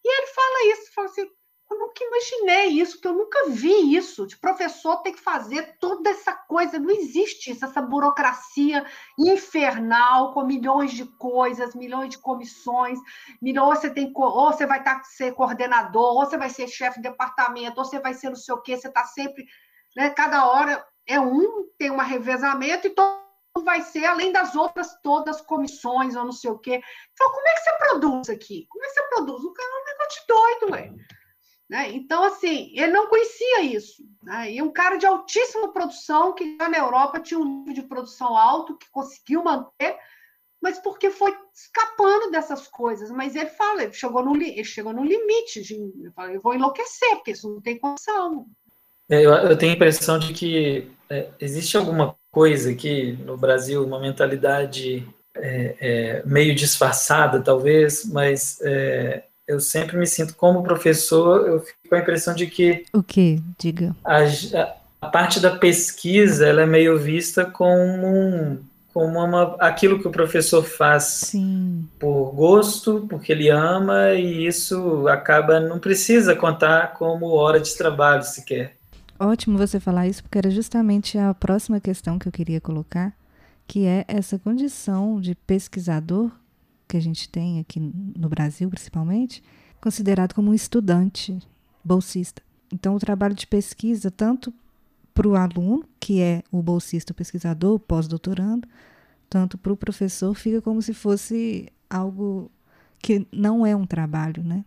E 0.02 0.08
ele 0.08 0.26
fala 0.28 0.72
isso, 0.72 0.94
fala 0.94 1.06
assim, 1.08 1.26
eu 1.70 1.78
nunca 1.78 2.04
imaginei 2.04 2.80
isso, 2.80 2.94
porque 2.94 3.08
eu 3.08 3.14
nunca 3.14 3.48
vi 3.48 3.94
isso. 3.94 4.26
De 4.26 4.36
professor 4.36 4.96
tem 5.02 5.12
que 5.12 5.20
fazer 5.20 5.76
toda 5.78 6.10
essa 6.10 6.32
coisa. 6.34 6.80
Não 6.80 6.90
existe 6.90 7.52
isso, 7.52 7.64
essa 7.64 7.80
burocracia 7.80 8.84
infernal 9.16 10.34
com 10.34 10.44
milhões 10.44 10.92
de 10.92 11.04
coisas, 11.04 11.74
milhões 11.74 12.10
de 12.10 12.18
comissões. 12.18 12.98
Milhões, 13.40 13.78
você 13.78 13.90
tem, 13.90 14.12
ou 14.14 14.52
você 14.52 14.66
vai 14.66 14.80
estar 14.80 14.96
tá, 14.96 15.04
ser 15.04 15.32
coordenador, 15.32 16.16
ou 16.16 16.26
você 16.26 16.36
vai 16.36 16.50
ser 16.50 16.66
chefe 16.66 17.00
de 17.00 17.08
departamento, 17.08 17.78
ou 17.78 17.84
você 17.84 18.00
vai 18.00 18.14
ser 18.14 18.30
não 18.30 18.36
sei 18.36 18.54
o 18.54 18.62
quê. 18.62 18.76
Você 18.76 18.88
está 18.88 19.04
sempre. 19.04 19.46
Né, 19.96 20.10
cada 20.10 20.46
hora 20.46 20.84
é 21.06 21.20
um, 21.20 21.68
tem 21.78 21.90
um 21.90 21.98
revezamento 21.98 22.86
e 22.86 22.90
todo 22.90 23.20
vai 23.64 23.82
ser, 23.82 24.04
além 24.06 24.32
das 24.32 24.54
outras 24.54 24.96
todas 25.02 25.40
comissões 25.40 26.14
ou 26.16 26.24
não 26.24 26.32
sei 26.32 26.50
o 26.50 26.58
quê. 26.58 26.80
Então, 27.12 27.30
como 27.30 27.48
é 27.48 27.52
que 27.52 27.60
você 27.60 27.72
produz 27.78 28.30
aqui? 28.30 28.66
Como 28.68 28.84
é 28.84 28.88
que 28.88 28.94
você 28.94 29.02
produz? 29.08 29.44
O 29.44 29.52
cara 29.52 29.68
é 29.68 29.82
um 29.82 29.84
negócio 29.84 30.20
de 30.20 30.26
doido, 30.26 30.72
ué. 30.72 31.19
Né? 31.70 31.92
Então, 31.92 32.24
assim, 32.24 32.72
ele 32.74 32.90
não 32.90 33.06
conhecia 33.06 33.62
isso. 33.62 34.02
Né? 34.24 34.54
E 34.54 34.60
um 34.60 34.72
cara 34.72 34.96
de 34.96 35.06
altíssima 35.06 35.72
produção, 35.72 36.34
que 36.34 36.56
na 36.56 36.78
Europa 36.78 37.20
tinha 37.20 37.38
um 37.38 37.60
nível 37.60 37.74
de 37.74 37.82
produção 37.82 38.36
alto, 38.36 38.76
que 38.76 38.90
conseguiu 38.90 39.44
manter, 39.44 39.96
mas 40.60 40.80
porque 40.80 41.10
foi 41.10 41.32
escapando 41.54 42.32
dessas 42.32 42.66
coisas. 42.66 43.08
Mas 43.12 43.36
ele 43.36 43.50
fala, 43.50 43.84
ele 43.84 43.92
chegou 43.92 44.24
no, 44.24 44.34
ele 44.34 44.64
chegou 44.64 44.92
no 44.92 45.04
limite 45.04 45.62
de 45.62 45.76
eu, 46.02 46.10
falo, 46.12 46.32
eu 46.32 46.40
vou 46.40 46.54
enlouquecer, 46.54 47.14
porque 47.14 47.30
isso 47.30 47.48
não 47.48 47.60
tem 47.60 47.78
condição. 47.78 48.46
É, 49.08 49.24
eu, 49.24 49.30
eu 49.30 49.56
tenho 49.56 49.70
a 49.70 49.76
impressão 49.76 50.18
de 50.18 50.32
que 50.34 50.90
é, 51.08 51.28
existe 51.38 51.76
alguma 51.76 52.16
coisa 52.32 52.72
aqui 52.72 53.12
no 53.24 53.36
Brasil, 53.36 53.86
uma 53.86 54.00
mentalidade 54.00 55.08
é, 55.36 55.76
é 55.80 56.22
meio 56.26 56.52
disfarçada, 56.52 57.40
talvez, 57.40 58.04
mas 58.06 58.60
é, 58.60 59.22
eu 59.50 59.58
sempre 59.58 59.96
me 59.96 60.06
sinto 60.06 60.36
como 60.36 60.62
professor, 60.62 61.46
eu 61.48 61.58
fico 61.58 61.78
com 61.88 61.94
a 61.96 61.98
impressão 61.98 62.34
de 62.34 62.46
que 62.46 62.84
o 62.92 63.02
que 63.02 63.42
diga 63.58 63.96
a, 64.04 64.20
a, 65.00 65.08
parte 65.08 65.40
da 65.40 65.56
pesquisa 65.56 66.46
ela 66.46 66.62
é 66.62 66.66
meio 66.66 66.96
vista 66.96 67.44
como 67.44 68.06
um, 68.06 68.58
como 68.94 69.18
uma, 69.18 69.56
aquilo 69.58 69.98
que 69.98 70.06
o 70.06 70.12
professor 70.12 70.62
faz 70.62 71.02
Sim. 71.02 71.88
por 71.98 72.30
gosto, 72.30 73.06
porque 73.10 73.32
ele 73.32 73.48
ama 73.48 74.12
e 74.14 74.46
isso 74.46 75.08
acaba 75.08 75.58
não 75.58 75.80
precisa 75.80 76.36
contar 76.36 76.94
como 76.94 77.26
hora 77.30 77.58
de 77.58 77.76
trabalho 77.76 78.22
sequer. 78.22 78.76
Ótimo 79.18 79.58
você 79.58 79.80
falar 79.80 80.06
isso, 80.06 80.22
porque 80.22 80.38
era 80.38 80.50
justamente 80.50 81.18
a 81.18 81.34
próxima 81.34 81.80
questão 81.80 82.20
que 82.20 82.28
eu 82.28 82.32
queria 82.32 82.60
colocar, 82.60 83.12
que 83.66 83.84
é 83.84 84.04
essa 84.06 84.38
condição 84.38 85.20
de 85.20 85.34
pesquisador 85.34 86.30
que 86.90 86.96
a 86.96 87.00
gente 87.00 87.28
tem 87.28 87.60
aqui 87.60 87.78
no 87.78 88.28
Brasil, 88.28 88.68
principalmente, 88.68 89.42
considerado 89.80 90.34
como 90.34 90.50
um 90.50 90.54
estudante 90.54 91.38
bolsista. 91.84 92.42
Então, 92.72 92.96
o 92.96 92.98
trabalho 92.98 93.34
de 93.34 93.46
pesquisa, 93.46 94.10
tanto 94.10 94.52
para 95.14 95.28
o 95.28 95.36
aluno, 95.36 95.84
que 96.00 96.20
é 96.20 96.42
o 96.50 96.60
bolsista 96.60 97.12
o 97.12 97.14
pesquisador, 97.14 97.74
o 97.74 97.78
pós-doutorando, 97.78 98.68
tanto 99.28 99.56
para 99.56 99.72
o 99.72 99.76
professor, 99.76 100.34
fica 100.34 100.60
como 100.60 100.82
se 100.82 100.92
fosse 100.92 101.68
algo 101.88 102.50
que 102.98 103.26
não 103.32 103.64
é 103.64 103.74
um 103.74 103.86
trabalho, 103.86 104.42
né? 104.42 104.64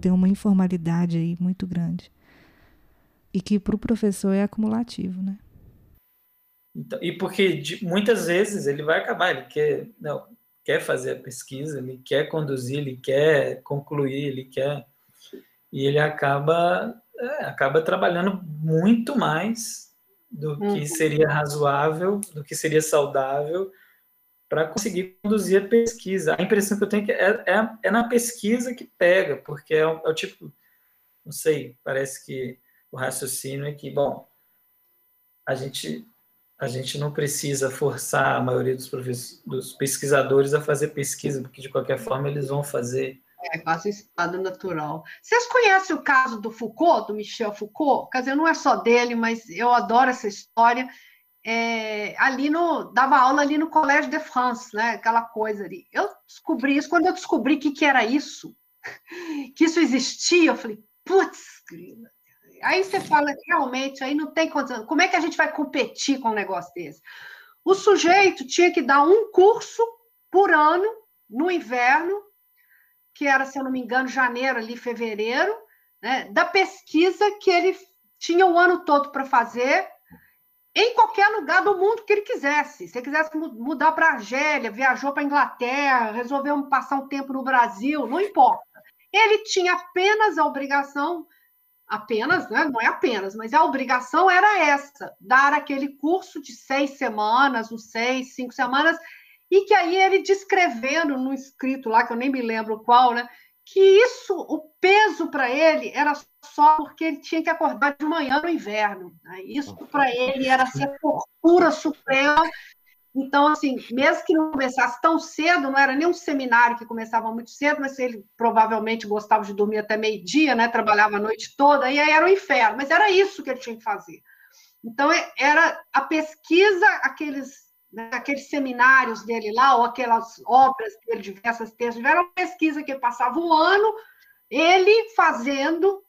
Tem 0.00 0.12
uma 0.12 0.28
informalidade 0.28 1.18
aí 1.18 1.36
muito 1.40 1.66
grande. 1.66 2.10
E 3.34 3.40
que 3.40 3.58
para 3.58 3.74
o 3.74 3.78
professor 3.78 4.32
é 4.32 4.44
acumulativo, 4.44 5.20
né? 5.22 5.38
Então, 6.74 6.98
e 7.02 7.12
porque 7.12 7.56
de, 7.56 7.84
muitas 7.84 8.26
vezes 8.26 8.66
ele 8.66 8.82
vai 8.82 9.00
acabar, 9.00 9.30
ele 9.30 9.46
quer, 9.46 9.88
não, 10.00 10.24
quer 10.64 10.80
fazer 10.80 11.12
a 11.12 11.20
pesquisa, 11.20 11.78
ele 11.78 12.00
quer 12.04 12.28
conduzir, 12.28 12.78
ele 12.78 12.96
quer 12.96 13.62
concluir, 13.62 14.28
ele 14.28 14.44
quer 14.44 14.86
e 15.72 15.86
ele 15.86 15.98
acaba 15.98 17.00
é, 17.18 17.44
acaba 17.44 17.82
trabalhando 17.82 18.42
muito 18.44 19.16
mais 19.16 19.92
do 20.30 20.58
que 20.58 20.64
uhum. 20.64 20.86
seria 20.86 21.28
razoável, 21.28 22.20
do 22.34 22.42
que 22.42 22.54
seria 22.54 22.80
saudável 22.80 23.70
para 24.48 24.66
conseguir 24.66 25.18
conduzir 25.22 25.62
a 25.62 25.68
pesquisa. 25.68 26.36
A 26.38 26.42
impressão 26.42 26.76
que 26.76 26.84
eu 26.84 26.88
tenho 26.88 27.04
é 27.04 27.06
que 27.06 27.12
é, 27.12 27.44
é, 27.46 27.70
é 27.84 27.90
na 27.90 28.08
pesquisa 28.08 28.74
que 28.74 28.84
pega, 28.84 29.36
porque 29.36 29.74
é 29.74 29.86
o, 29.86 30.00
é 30.04 30.10
o 30.10 30.14
tipo, 30.14 30.52
não 31.24 31.32
sei, 31.32 31.76
parece 31.84 32.24
que 32.24 32.58
o 32.90 32.96
raciocínio 32.96 33.66
é 33.66 33.72
que, 33.72 33.90
bom, 33.90 34.28
a 35.46 35.54
gente 35.54 36.06
a 36.58 36.68
gente 36.68 36.96
não 36.98 37.12
precisa 37.12 37.70
forçar 37.70 38.36
a 38.36 38.40
maioria 38.40 38.76
dos, 38.76 38.88
dos 39.44 39.72
pesquisadores 39.72 40.54
a 40.54 40.60
fazer 40.60 40.88
pesquisa, 40.88 41.42
porque 41.42 41.60
de 41.60 41.68
qualquer 41.68 41.98
forma 41.98 42.28
eles 42.28 42.48
vão 42.48 42.62
fazer 42.62 43.20
É, 43.52 43.58
em 43.58 43.88
estado 43.90 44.40
natural. 44.40 45.02
Vocês 45.20 45.46
conhecem 45.48 45.96
o 45.96 46.02
caso 46.02 46.40
do 46.40 46.50
Foucault, 46.50 47.08
do 47.08 47.16
Michel 47.16 47.52
Foucault? 47.52 48.08
Quer 48.10 48.20
dizer, 48.20 48.34
não 48.36 48.46
é 48.46 48.54
só 48.54 48.76
dele, 48.76 49.14
mas 49.14 49.48
eu 49.50 49.72
adoro 49.72 50.10
essa 50.10 50.28
história. 50.28 50.88
É, 51.44 52.14
ali 52.18 52.48
no 52.48 52.92
dava 52.92 53.16
aula 53.16 53.42
ali 53.42 53.58
no 53.58 53.68
Collège 53.68 54.08
de 54.08 54.20
France, 54.20 54.72
né? 54.72 54.90
Aquela 54.90 55.22
coisa 55.22 55.64
ali. 55.64 55.86
Eu 55.92 56.08
descobri 56.24 56.76
isso 56.76 56.88
quando 56.88 57.06
eu 57.06 57.12
descobri 57.12 57.56
que 57.56 57.72
que 57.72 57.84
era 57.84 58.04
isso, 58.04 58.54
que 59.56 59.64
isso 59.64 59.80
existia. 59.80 60.52
Eu 60.52 60.56
falei, 60.56 60.78
putz, 61.04 61.64
aí 62.62 62.84
você 62.84 63.00
fala 63.00 63.34
realmente, 63.46 64.02
aí 64.02 64.14
não 64.14 64.32
tem 64.32 64.48
condição. 64.48 64.86
Como 64.86 65.02
é 65.02 65.08
que 65.08 65.16
a 65.16 65.20
gente 65.20 65.36
vai 65.36 65.52
competir 65.52 66.20
com 66.20 66.30
um 66.30 66.34
negócio 66.34 66.72
desse? 66.74 67.02
O 67.64 67.74
sujeito 67.74 68.46
tinha 68.46 68.72
que 68.72 68.82
dar 68.82 69.02
um 69.02 69.30
curso 69.30 69.82
por 70.30 70.52
ano 70.52 70.88
no 71.28 71.50
inverno 71.50 72.22
que 73.14 73.26
era, 73.26 73.44
se 73.44 73.58
eu 73.58 73.64
não 73.64 73.70
me 73.70 73.80
engano, 73.80 74.08
janeiro, 74.08 74.58
ali, 74.58 74.76
fevereiro, 74.76 75.54
né, 76.00 76.24
da 76.30 76.44
pesquisa 76.44 77.30
que 77.40 77.50
ele 77.50 77.78
tinha 78.18 78.46
o 78.46 78.58
ano 78.58 78.84
todo 78.84 79.10
para 79.12 79.24
fazer 79.24 79.86
em 80.74 80.94
qualquer 80.94 81.28
lugar 81.28 81.62
do 81.62 81.76
mundo 81.76 82.04
que 82.04 82.12
ele 82.12 82.22
quisesse. 82.22 82.88
Se 82.88 82.98
ele 82.98 83.04
quisesse 83.04 83.36
mudar 83.36 83.92
para 83.92 84.06
a 84.06 84.12
Argélia, 84.12 84.70
viajou 84.70 85.12
para 85.12 85.22
a 85.22 85.26
Inglaterra, 85.26 86.12
resolveu 86.12 86.66
passar 86.68 86.96
um 86.96 87.08
tempo 87.08 87.32
no 87.32 87.44
Brasil, 87.44 88.06
não 88.06 88.20
importa. 88.20 88.62
Ele 89.12 89.44
tinha 89.44 89.74
apenas 89.74 90.38
a 90.38 90.46
obrigação, 90.46 91.26
apenas, 91.86 92.48
né? 92.50 92.64
não 92.64 92.80
é 92.80 92.86
apenas, 92.86 93.34
mas 93.34 93.52
a 93.52 93.64
obrigação 93.64 94.30
era 94.30 94.60
essa: 94.60 95.12
dar 95.20 95.52
aquele 95.52 95.96
curso 95.96 96.40
de 96.40 96.52
seis 96.52 96.98
semanas, 96.98 97.70
uns 97.70 97.90
seis, 97.90 98.34
cinco 98.34 98.52
semanas, 98.52 98.96
e 99.50 99.64
que 99.64 99.74
aí 99.74 99.96
ele 99.96 100.22
descrevendo 100.22 101.18
no 101.18 101.32
escrito 101.34 101.88
lá, 101.88 102.06
que 102.06 102.12
eu 102.12 102.16
nem 102.16 102.30
me 102.30 102.40
lembro 102.40 102.82
qual, 102.82 103.12
né? 103.12 103.28
Que 103.64 103.80
isso, 103.80 104.34
o 104.34 104.60
peso 104.80 105.30
para 105.30 105.48
ele 105.48 105.92
era 105.94 106.14
só 106.44 106.76
porque 106.76 107.04
ele 107.04 107.18
tinha 107.18 107.42
que 107.42 107.50
acordar 107.50 107.96
de 107.96 108.04
manhã 108.04 108.40
no 108.40 108.48
inverno. 108.48 109.14
Né? 109.22 109.42
Isso 109.42 109.76
para 109.86 110.10
ele 110.10 110.48
era 110.48 110.66
ser 110.66 110.90
tortura 111.00 111.70
suprema. 111.70 112.42
Então, 113.14 113.48
assim, 113.48 113.76
mesmo 113.90 114.24
que 114.24 114.32
não 114.32 114.50
começasse 114.50 115.00
tão 115.02 115.18
cedo, 115.18 115.70
não 115.70 115.78
era 115.78 115.94
nem 115.94 116.06
um 116.06 116.14
seminário 116.14 116.78
que 116.78 116.86
começava 116.86 117.30
muito 117.30 117.50
cedo, 117.50 117.80
mas 117.80 117.98
ele 117.98 118.24
provavelmente 118.36 119.06
gostava 119.06 119.44
de 119.44 119.52
dormir 119.52 119.78
até 119.78 119.98
meio-dia, 119.98 120.54
né? 120.54 120.66
Trabalhava 120.68 121.16
a 121.16 121.20
noite 121.20 121.54
toda, 121.56 121.90
e 121.90 122.00
aí 122.00 122.10
era 122.10 122.24
o 122.24 122.28
inferno. 122.28 122.76
Mas 122.78 122.90
era 122.90 123.10
isso 123.10 123.42
que 123.42 123.50
ele 123.50 123.60
tinha 123.60 123.76
que 123.76 123.82
fazer. 123.82 124.22
Então, 124.82 125.12
é, 125.12 125.30
era 125.38 125.82
a 125.92 126.00
pesquisa, 126.00 126.86
aqueles 127.02 127.70
aqueles 128.10 128.48
seminários 128.48 129.22
dele 129.24 129.52
lá, 129.52 129.76
ou 129.76 129.84
aquelas 129.84 130.40
obras 130.46 130.92
dele, 131.06 131.20
diversas 131.20 131.72
textos, 131.72 132.02
era 132.02 132.22
uma 132.22 132.32
pesquisa 132.32 132.82
que 132.82 132.94
passava 132.94 133.38
um 133.38 133.52
ano, 133.52 133.94
ele 134.50 135.10
fazendo, 135.10 136.02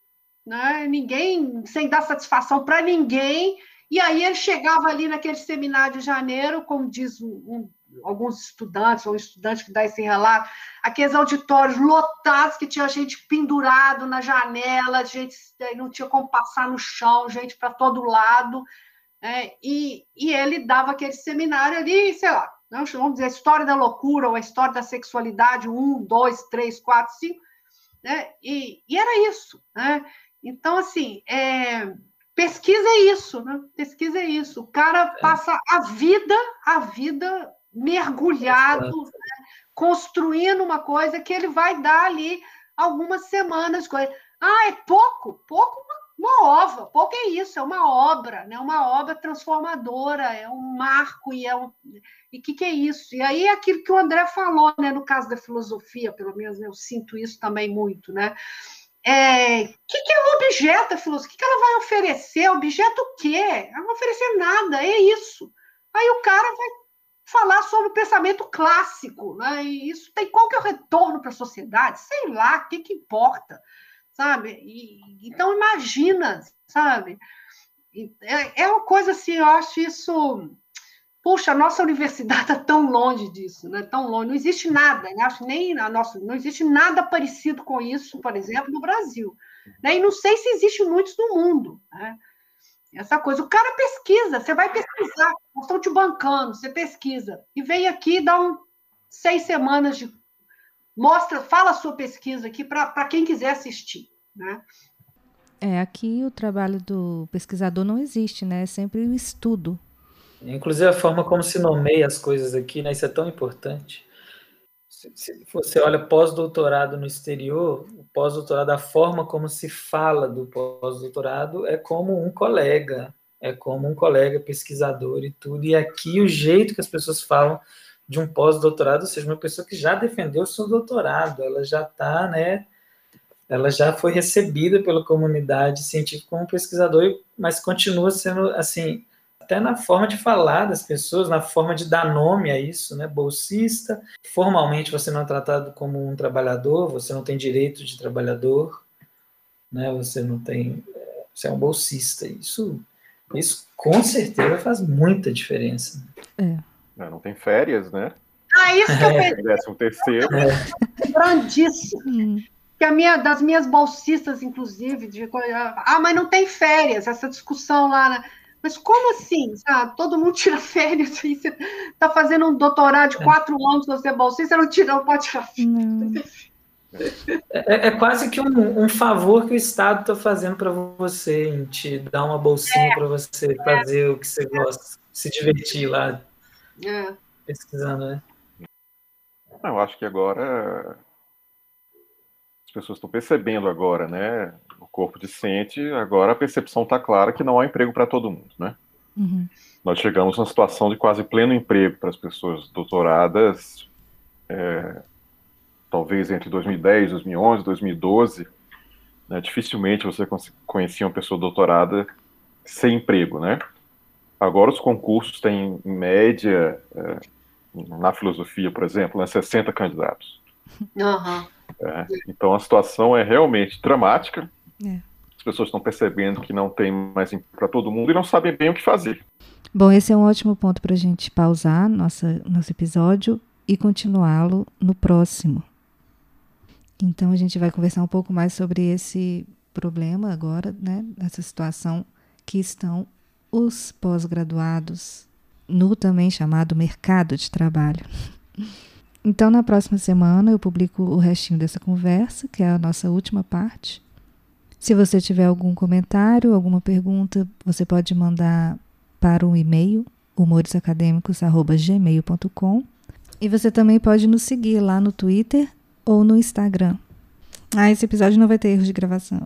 né, 0.46 0.86
ninguém, 0.88 1.64
sem 1.66 1.88
dar 1.88 2.02
satisfação 2.02 2.64
para 2.64 2.80
ninguém, 2.80 3.58
e 3.90 4.00
aí 4.00 4.24
ele 4.24 4.34
chegava 4.34 4.88
ali 4.88 5.08
naquele 5.08 5.36
seminário 5.36 5.98
de 5.98 6.04
janeiro, 6.04 6.64
como 6.64 6.90
diz 6.90 7.20
um, 7.20 7.70
alguns 8.02 8.46
estudantes, 8.46 9.06
ou 9.06 9.12
um 9.12 9.16
estudante 9.16 9.64
que 9.64 9.72
dá 9.72 9.84
esse 9.84 10.02
relato, 10.02 10.50
aqueles 10.82 11.14
auditórios 11.14 11.78
lotados 11.78 12.56
que 12.56 12.66
tinha 12.66 12.88
gente 12.88 13.26
pendurado 13.28 14.06
na 14.06 14.20
janela, 14.20 15.04
gente 15.04 15.36
não 15.76 15.90
tinha 15.90 16.08
como 16.08 16.28
passar 16.28 16.68
no 16.68 16.78
chão, 16.78 17.28
gente 17.28 17.56
para 17.56 17.72
todo 17.72 18.02
lado, 18.02 18.64
é, 19.22 19.56
e, 19.62 20.04
e 20.14 20.34
ele 20.34 20.66
dava 20.66 20.92
aquele 20.92 21.12
seminário 21.12 21.78
ali, 21.78 22.12
sei 22.14 22.30
lá, 22.30 22.50
não, 22.70 22.84
vamos 22.84 23.12
dizer, 23.14 23.24
a 23.24 23.28
história 23.28 23.64
da 23.64 23.74
loucura 23.74 24.28
ou 24.28 24.34
a 24.34 24.40
história 24.40 24.74
da 24.74 24.82
sexualidade, 24.82 25.68
um, 25.68 26.04
dois, 26.04 26.42
três, 26.48 26.80
quatro, 26.80 27.14
cinco, 27.14 27.40
né? 28.02 28.32
E, 28.42 28.82
e 28.88 28.98
era 28.98 29.28
isso, 29.30 29.62
né? 29.74 30.04
Então, 30.42 30.76
assim, 30.76 31.22
é, 31.26 31.94
pesquisa 32.34 32.88
é 32.88 32.98
isso, 33.12 33.44
né? 33.44 33.60
Pesquisa 33.76 34.18
é 34.18 34.24
isso. 34.24 34.62
O 34.62 34.66
cara 34.66 35.14
é. 35.16 35.20
passa 35.20 35.58
a 35.68 35.80
vida, 35.80 36.34
a 36.66 36.80
vida 36.80 37.52
mergulhado, 37.72 39.02
né? 39.02 39.10
construindo 39.74 40.62
uma 40.62 40.78
coisa 40.78 41.20
que 41.20 41.32
ele 41.32 41.48
vai 41.48 41.80
dar 41.82 42.04
ali 42.04 42.40
algumas 42.76 43.26
semanas. 43.26 43.88
Ah, 44.40 44.68
é 44.68 44.72
pouco? 44.86 45.40
Pouco 45.46 45.84
uma 46.16 46.46
obra, 46.46 46.86
pouco 46.86 47.14
é 47.14 47.28
isso, 47.28 47.58
é 47.58 47.62
uma 47.62 47.88
obra, 47.88 48.44
né? 48.44 48.58
uma 48.58 49.00
obra 49.00 49.14
transformadora, 49.14 50.32
é 50.32 50.48
um 50.48 50.76
marco, 50.76 51.34
e 51.34 51.44
é 51.44 51.56
um. 51.56 51.72
E 52.32 52.38
o 52.38 52.42
que, 52.42 52.54
que 52.54 52.64
é 52.64 52.70
isso? 52.70 53.14
E 53.14 53.20
aí 53.20 53.46
é 53.46 53.52
aquilo 53.52 53.82
que 53.82 53.90
o 53.90 53.98
André 53.98 54.26
falou, 54.28 54.72
né? 54.78 54.92
no 54.92 55.04
caso 55.04 55.28
da 55.28 55.36
filosofia, 55.36 56.12
pelo 56.12 56.34
menos 56.36 56.60
eu 56.60 56.72
sinto 56.72 57.18
isso 57.18 57.38
também 57.40 57.68
muito, 57.68 58.12
né? 58.12 58.34
É, 59.06 59.66
que, 59.66 60.02
que 60.02 60.12
é 60.12 60.18
o 60.18 60.36
objeto 60.36 60.90
da 60.90 60.96
filosofia? 60.96 61.28
O 61.28 61.30
que, 61.30 61.36
que 61.36 61.44
ela 61.44 61.60
vai 61.60 61.76
oferecer? 61.76 62.50
Objeto 62.50 62.98
o 62.98 63.14
quê? 63.16 63.36
Ela 63.36 63.78
não 63.78 63.86
vai 63.86 63.94
oferecer 63.94 64.36
nada, 64.36 64.82
é 64.82 64.98
isso. 64.98 65.52
Aí 65.94 66.08
o 66.10 66.22
cara 66.22 66.56
vai 66.56 66.68
falar 67.26 67.62
sobre 67.64 67.88
o 67.88 67.92
pensamento 67.92 68.44
clássico, 68.44 69.36
né? 69.36 69.62
E 69.62 69.90
isso 69.90 70.12
tem 70.14 70.30
qual 70.30 70.48
que 70.48 70.56
é 70.56 70.58
o 70.58 70.62
retorno 70.62 71.20
para 71.20 71.30
a 71.30 71.34
sociedade? 71.34 72.00
Sei 72.00 72.28
lá, 72.28 72.58
o 72.58 72.68
que, 72.68 72.80
que 72.80 72.94
importa? 72.94 73.60
sabe? 74.14 74.58
E, 74.62 75.28
então, 75.28 75.54
imagina, 75.54 76.40
sabe? 76.66 77.18
É, 78.22 78.62
é 78.62 78.68
uma 78.68 78.84
coisa 78.84 79.10
assim, 79.10 79.34
eu 79.34 79.44
acho 79.44 79.80
isso. 79.80 80.56
Puxa, 81.24 81.52
a 81.52 81.54
nossa 81.54 81.82
universidade 81.82 82.42
está 82.42 82.56
tão 82.56 82.90
longe 82.90 83.32
disso, 83.32 83.66
né? 83.66 83.82
Tão 83.82 84.08
longe. 84.10 84.28
Não 84.28 84.34
existe 84.34 84.70
nada, 84.70 85.08
né? 85.08 85.24
Acho 85.24 85.42
nem 85.46 85.76
a 85.78 85.88
nossa, 85.88 86.20
não 86.20 86.34
existe 86.34 86.62
nada 86.62 87.02
parecido 87.02 87.64
com 87.64 87.80
isso, 87.80 88.20
por 88.20 88.36
exemplo, 88.36 88.70
no 88.70 88.78
Brasil. 88.78 89.34
Né? 89.82 89.96
E 89.96 90.00
não 90.00 90.10
sei 90.10 90.36
se 90.36 90.50
existe 90.50 90.84
muitos 90.84 91.16
no 91.18 91.34
mundo. 91.34 91.80
Né? 91.90 92.18
Essa 92.94 93.18
coisa, 93.18 93.42
o 93.42 93.48
cara 93.48 93.74
pesquisa, 93.74 94.38
você 94.38 94.52
vai 94.52 94.70
pesquisar, 94.70 95.32
nós 95.54 95.64
estamos 95.64 95.82
te 95.82 95.90
bancando, 95.90 96.54
você 96.54 96.68
pesquisa, 96.68 97.40
e 97.56 97.62
vem 97.62 97.88
aqui 97.88 98.20
dá 98.22 98.38
um 98.38 98.58
seis 99.08 99.42
semanas 99.42 99.96
de 99.96 100.12
mostra, 100.94 101.40
fala 101.40 101.70
a 101.70 101.74
sua 101.74 101.96
pesquisa 101.96 102.48
aqui 102.48 102.62
para 102.62 103.06
quem 103.06 103.24
quiser 103.24 103.50
assistir, 103.50 104.10
né? 104.36 104.62
É, 105.58 105.80
aqui 105.80 106.22
o 106.22 106.30
trabalho 106.30 106.78
do 106.82 107.26
pesquisador 107.32 107.84
não 107.84 107.98
existe, 107.98 108.44
né? 108.44 108.62
É 108.64 108.66
sempre 108.66 109.00
o 109.00 109.14
estudo. 109.14 109.78
Inclusive 110.44 110.88
a 110.88 110.92
forma 110.92 111.24
como 111.24 111.42
se 111.42 111.58
nomeia 111.58 112.06
as 112.06 112.18
coisas 112.18 112.54
aqui, 112.54 112.82
né? 112.82 112.92
Isso 112.92 113.04
é 113.04 113.08
tão 113.08 113.28
importante. 113.28 114.04
Se 114.88 115.44
você 115.52 115.80
olha 115.80 115.98
pós-doutorado 115.98 116.96
no 116.96 117.06
exterior, 117.06 117.86
o 117.96 118.04
pós-doutorado, 118.12 118.70
a 118.70 118.78
forma 118.78 119.26
como 119.26 119.48
se 119.48 119.68
fala 119.68 120.28
do 120.28 120.46
pós-doutorado 120.46 121.66
é 121.66 121.76
como 121.76 122.24
um 122.24 122.30
colega, 122.30 123.14
é 123.40 123.52
como 123.52 123.88
um 123.88 123.94
colega 123.94 124.40
pesquisador 124.40 125.24
e 125.24 125.30
tudo. 125.30 125.64
E 125.64 125.74
aqui 125.74 126.20
o 126.20 126.28
jeito 126.28 126.74
que 126.74 126.80
as 126.80 126.86
pessoas 126.86 127.22
falam 127.22 127.60
de 128.08 128.20
um 128.20 128.26
pós-doutorado, 128.26 129.02
ou 129.02 129.06
seja, 129.06 129.26
uma 129.26 129.36
pessoa 129.36 129.66
que 129.66 129.76
já 129.76 129.94
defendeu 129.94 130.46
seu 130.46 130.68
doutorado, 130.68 131.42
ela 131.42 131.64
já 131.64 131.82
está, 131.82 132.28
né, 132.28 132.66
ela 133.48 133.70
já 133.70 133.92
foi 133.92 134.12
recebida 134.12 134.82
pela 134.82 135.04
comunidade 135.04 135.82
científica 135.82 136.30
como 136.30 136.46
pesquisador, 136.46 137.20
mas 137.36 137.60
continua 137.60 138.10
sendo, 138.10 138.50
assim, 138.50 139.04
até 139.44 139.60
na 139.60 139.76
forma 139.76 140.08
de 140.08 140.16
falar 140.16 140.64
das 140.64 140.82
pessoas, 140.82 141.28
na 141.28 141.40
forma 141.40 141.74
de 141.74 141.88
dar 141.88 142.12
nome 142.12 142.50
a 142.50 142.58
isso, 142.58 142.96
né, 142.96 143.06
bolsista, 143.06 144.00
formalmente 144.32 144.90
você 144.90 145.10
não 145.10 145.20
é 145.20 145.24
tratado 145.24 145.72
como 145.72 146.08
um 146.08 146.16
trabalhador, 146.16 146.88
você 146.88 147.12
não 147.12 147.22
tem 147.22 147.36
direito 147.36 147.84
de 147.84 147.98
trabalhador, 147.98 148.82
né, 149.70 149.92
você 149.92 150.22
não 150.22 150.38
tem, 150.38 150.82
você 151.32 151.46
é 151.46 151.52
um 151.52 151.58
bolsista, 151.58 152.26
isso, 152.26 152.80
isso 153.34 153.66
com 153.76 154.02
certeza 154.02 154.58
faz 154.58 154.80
muita 154.80 155.30
diferença. 155.30 156.02
É. 156.38 156.56
Não, 156.96 157.10
não 157.10 157.18
tem 157.18 157.34
férias, 157.34 157.92
né? 157.92 158.12
Ah, 158.56 158.74
isso 158.76 158.96
que 158.96 159.04
eu 159.04 159.14
pensei. 159.14 159.42
Décimo 159.42 159.74
terceiro. 159.74 160.28
Grandíssimo. 161.12 162.02
Hum. 162.06 162.44
Que 162.78 162.84
a 162.84 162.92
minha, 162.92 163.16
das 163.16 163.42
minhas 163.42 163.66
bolsistas, 163.66 164.42
inclusive, 164.42 165.06
de, 165.08 165.28
ah, 165.32 165.98
mas 166.00 166.14
não 166.14 166.26
tem 166.26 166.46
férias, 166.46 167.06
essa 167.06 167.28
discussão 167.28 167.88
lá, 167.88 168.08
né? 168.08 168.24
Mas 168.64 168.78
como 168.78 169.10
assim? 169.10 169.54
Sabe? 169.56 169.94
Todo 169.94 170.16
mundo 170.16 170.32
tira 170.32 170.56
férias 170.56 171.20
e 171.22 171.36
você 171.36 171.48
está 171.48 172.08
fazendo 172.08 172.46
um 172.46 172.56
doutorado 172.56 173.10
de 173.10 173.16
é. 173.18 173.22
quatro 173.22 173.54
anos, 173.68 173.84
você 173.84 174.08
é 174.08 174.16
bolsista, 174.16 174.56
você 174.56 174.62
não, 174.62 174.70
tira, 174.70 174.94
não 174.94 175.04
pode 175.04 175.24
tirar 175.24 175.42
férias. 175.42 176.50
É, 177.50 177.88
é, 177.88 177.90
quase 177.90 178.30
que 178.30 178.40
um, 178.40 178.84
um, 178.84 178.88
favor 178.88 179.46
que 179.46 179.52
o 179.52 179.56
Estado 179.56 180.00
está 180.00 180.16
fazendo 180.16 180.56
para 180.56 180.70
você, 180.70 181.48
em 181.48 181.66
te 181.66 181.98
dar 181.98 182.24
uma 182.24 182.38
bolsinha 182.38 182.86
é, 182.86 182.94
para 182.94 183.06
você 183.06 183.54
fazer 183.56 184.08
o 184.08 184.18
que 184.18 184.26
você 184.26 184.46
gosta, 184.46 184.98
se 185.12 185.28
divertir 185.28 185.86
lá. 185.86 186.22
É. 186.86 187.14
Pesquisando, 187.44 188.06
né? 188.06 188.22
Eu 189.62 189.78
acho 189.78 189.98
que 189.98 190.06
agora 190.06 190.96
as 192.66 192.72
pessoas 192.72 192.96
estão 192.96 193.10
percebendo 193.10 193.68
agora, 193.68 194.08
né? 194.08 194.54
Corpo 194.94 195.18
discente, 195.18 195.80
agora 195.90 196.30
a 196.30 196.36
percepção 196.36 196.84
está 196.84 197.00
clara 197.00 197.32
que 197.32 197.42
não 197.42 197.58
há 197.58 197.66
emprego 197.66 197.92
para 197.92 198.06
todo 198.06 198.30
mundo, 198.30 198.52
né? 198.56 198.76
Uhum. 199.16 199.48
Nós 199.84 199.98
chegamos 199.98 200.36
numa 200.36 200.46
situação 200.46 200.88
de 200.88 200.94
quase 200.94 201.24
pleno 201.24 201.52
emprego 201.52 201.96
para 201.96 202.10
as 202.10 202.16
pessoas 202.16 202.68
doutoradas, 202.68 203.90
é, 204.48 205.02
talvez 205.90 206.30
entre 206.30 206.48
2010, 206.48 207.10
2011, 207.10 207.64
2012, 207.64 208.46
né, 209.28 209.40
dificilmente 209.40 210.06
você 210.06 210.28
conhecia 210.64 211.08
uma 211.08 211.12
pessoa 211.12 211.40
doutorada 211.40 212.06
sem 212.64 212.94
emprego, 212.94 213.40
né? 213.40 213.58
Agora 214.38 214.70
os 214.70 214.78
concursos 214.78 215.40
têm, 215.40 215.80
em 215.84 215.92
média, 215.92 216.80
é, 216.94 217.18
na 217.74 218.12
filosofia, 218.12 218.70
por 218.70 218.84
exemplo, 218.84 219.20
né, 219.20 219.26
60 219.26 219.72
candidatos. 219.72 220.40
Uhum. 220.94 221.46
É, 221.80 222.06
então 222.28 222.54
a 222.54 222.60
situação 222.60 223.16
é 223.16 223.24
realmente 223.24 223.82
dramática. 223.82 224.48
É. 224.84 225.00
As 225.36 225.42
pessoas 225.44 225.68
estão 225.68 225.80
percebendo 225.80 226.40
que 226.40 226.52
não 226.52 226.70
tem 226.70 226.90
mais 226.90 227.30
para 227.52 227.68
todo 227.68 227.90
mundo 227.90 228.10
e 228.10 228.14
não 228.14 228.24
sabem 228.24 228.56
bem 228.56 228.70
o 228.70 228.74
que 228.74 228.82
fazer. 228.82 229.24
Bom, 229.72 229.90
esse 229.90 230.12
é 230.12 230.16
um 230.16 230.22
ótimo 230.22 230.54
ponto 230.56 230.80
para 230.80 230.94
a 230.94 230.96
gente 230.96 231.30
pausar 231.30 231.88
nossa, 231.88 232.40
nosso 232.48 232.70
episódio 232.70 233.40
e 233.66 233.76
continuá-lo 233.76 234.66
no 234.80 234.94
próximo. 234.94 235.62
Então 237.02 237.32
a 237.32 237.36
gente 237.36 237.58
vai 237.58 237.70
conversar 237.70 238.02
um 238.02 238.06
pouco 238.06 238.32
mais 238.32 238.52
sobre 238.52 238.82
esse 238.82 239.46
problema 239.72 240.32
agora, 240.32 240.74
né? 240.80 241.04
Essa 241.18 241.42
situação 241.42 242.06
que 242.46 242.58
estão 242.58 243.06
os 243.50 243.92
pós-graduados 243.92 245.26
no 245.68 245.96
também 245.96 246.30
chamado 246.30 246.76
mercado 246.76 247.36
de 247.36 247.50
trabalho. 247.50 248.04
Então, 249.24 249.50
na 249.50 249.62
próxima 249.62 249.96
semana, 249.96 250.50
eu 250.50 250.58
publico 250.58 251.02
o 251.02 251.16
restinho 251.16 251.58
dessa 251.58 251.80
conversa, 251.80 252.46
que 252.46 252.62
é 252.62 252.68
a 252.68 252.78
nossa 252.78 253.08
última 253.10 253.42
parte. 253.42 254.03
Se 254.84 254.94
você 254.94 255.18
tiver 255.18 255.46
algum 255.46 255.74
comentário, 255.74 256.52
alguma 256.52 256.78
pergunta, 256.78 257.48
você 257.64 257.86
pode 257.86 258.14
mandar 258.14 258.78
para 259.18 259.46
o 259.46 259.56
e-mail 259.56 260.04
humoresacadêmicos.gmail.com 260.36 262.82
e 263.40 263.48
você 263.48 263.70
também 263.70 263.98
pode 263.98 264.26
nos 264.26 264.42
seguir 264.42 264.80
lá 264.80 265.00
no 265.00 265.10
Twitter 265.10 265.70
ou 266.04 266.22
no 266.22 266.36
Instagram. 266.36 266.98
Ah, 267.74 267.90
esse 267.90 268.04
episódio 268.04 268.38
não 268.38 268.46
vai 268.46 268.58
ter 268.58 268.68
erros 268.68 268.84
de 268.84 268.92
gravação. 268.92 269.40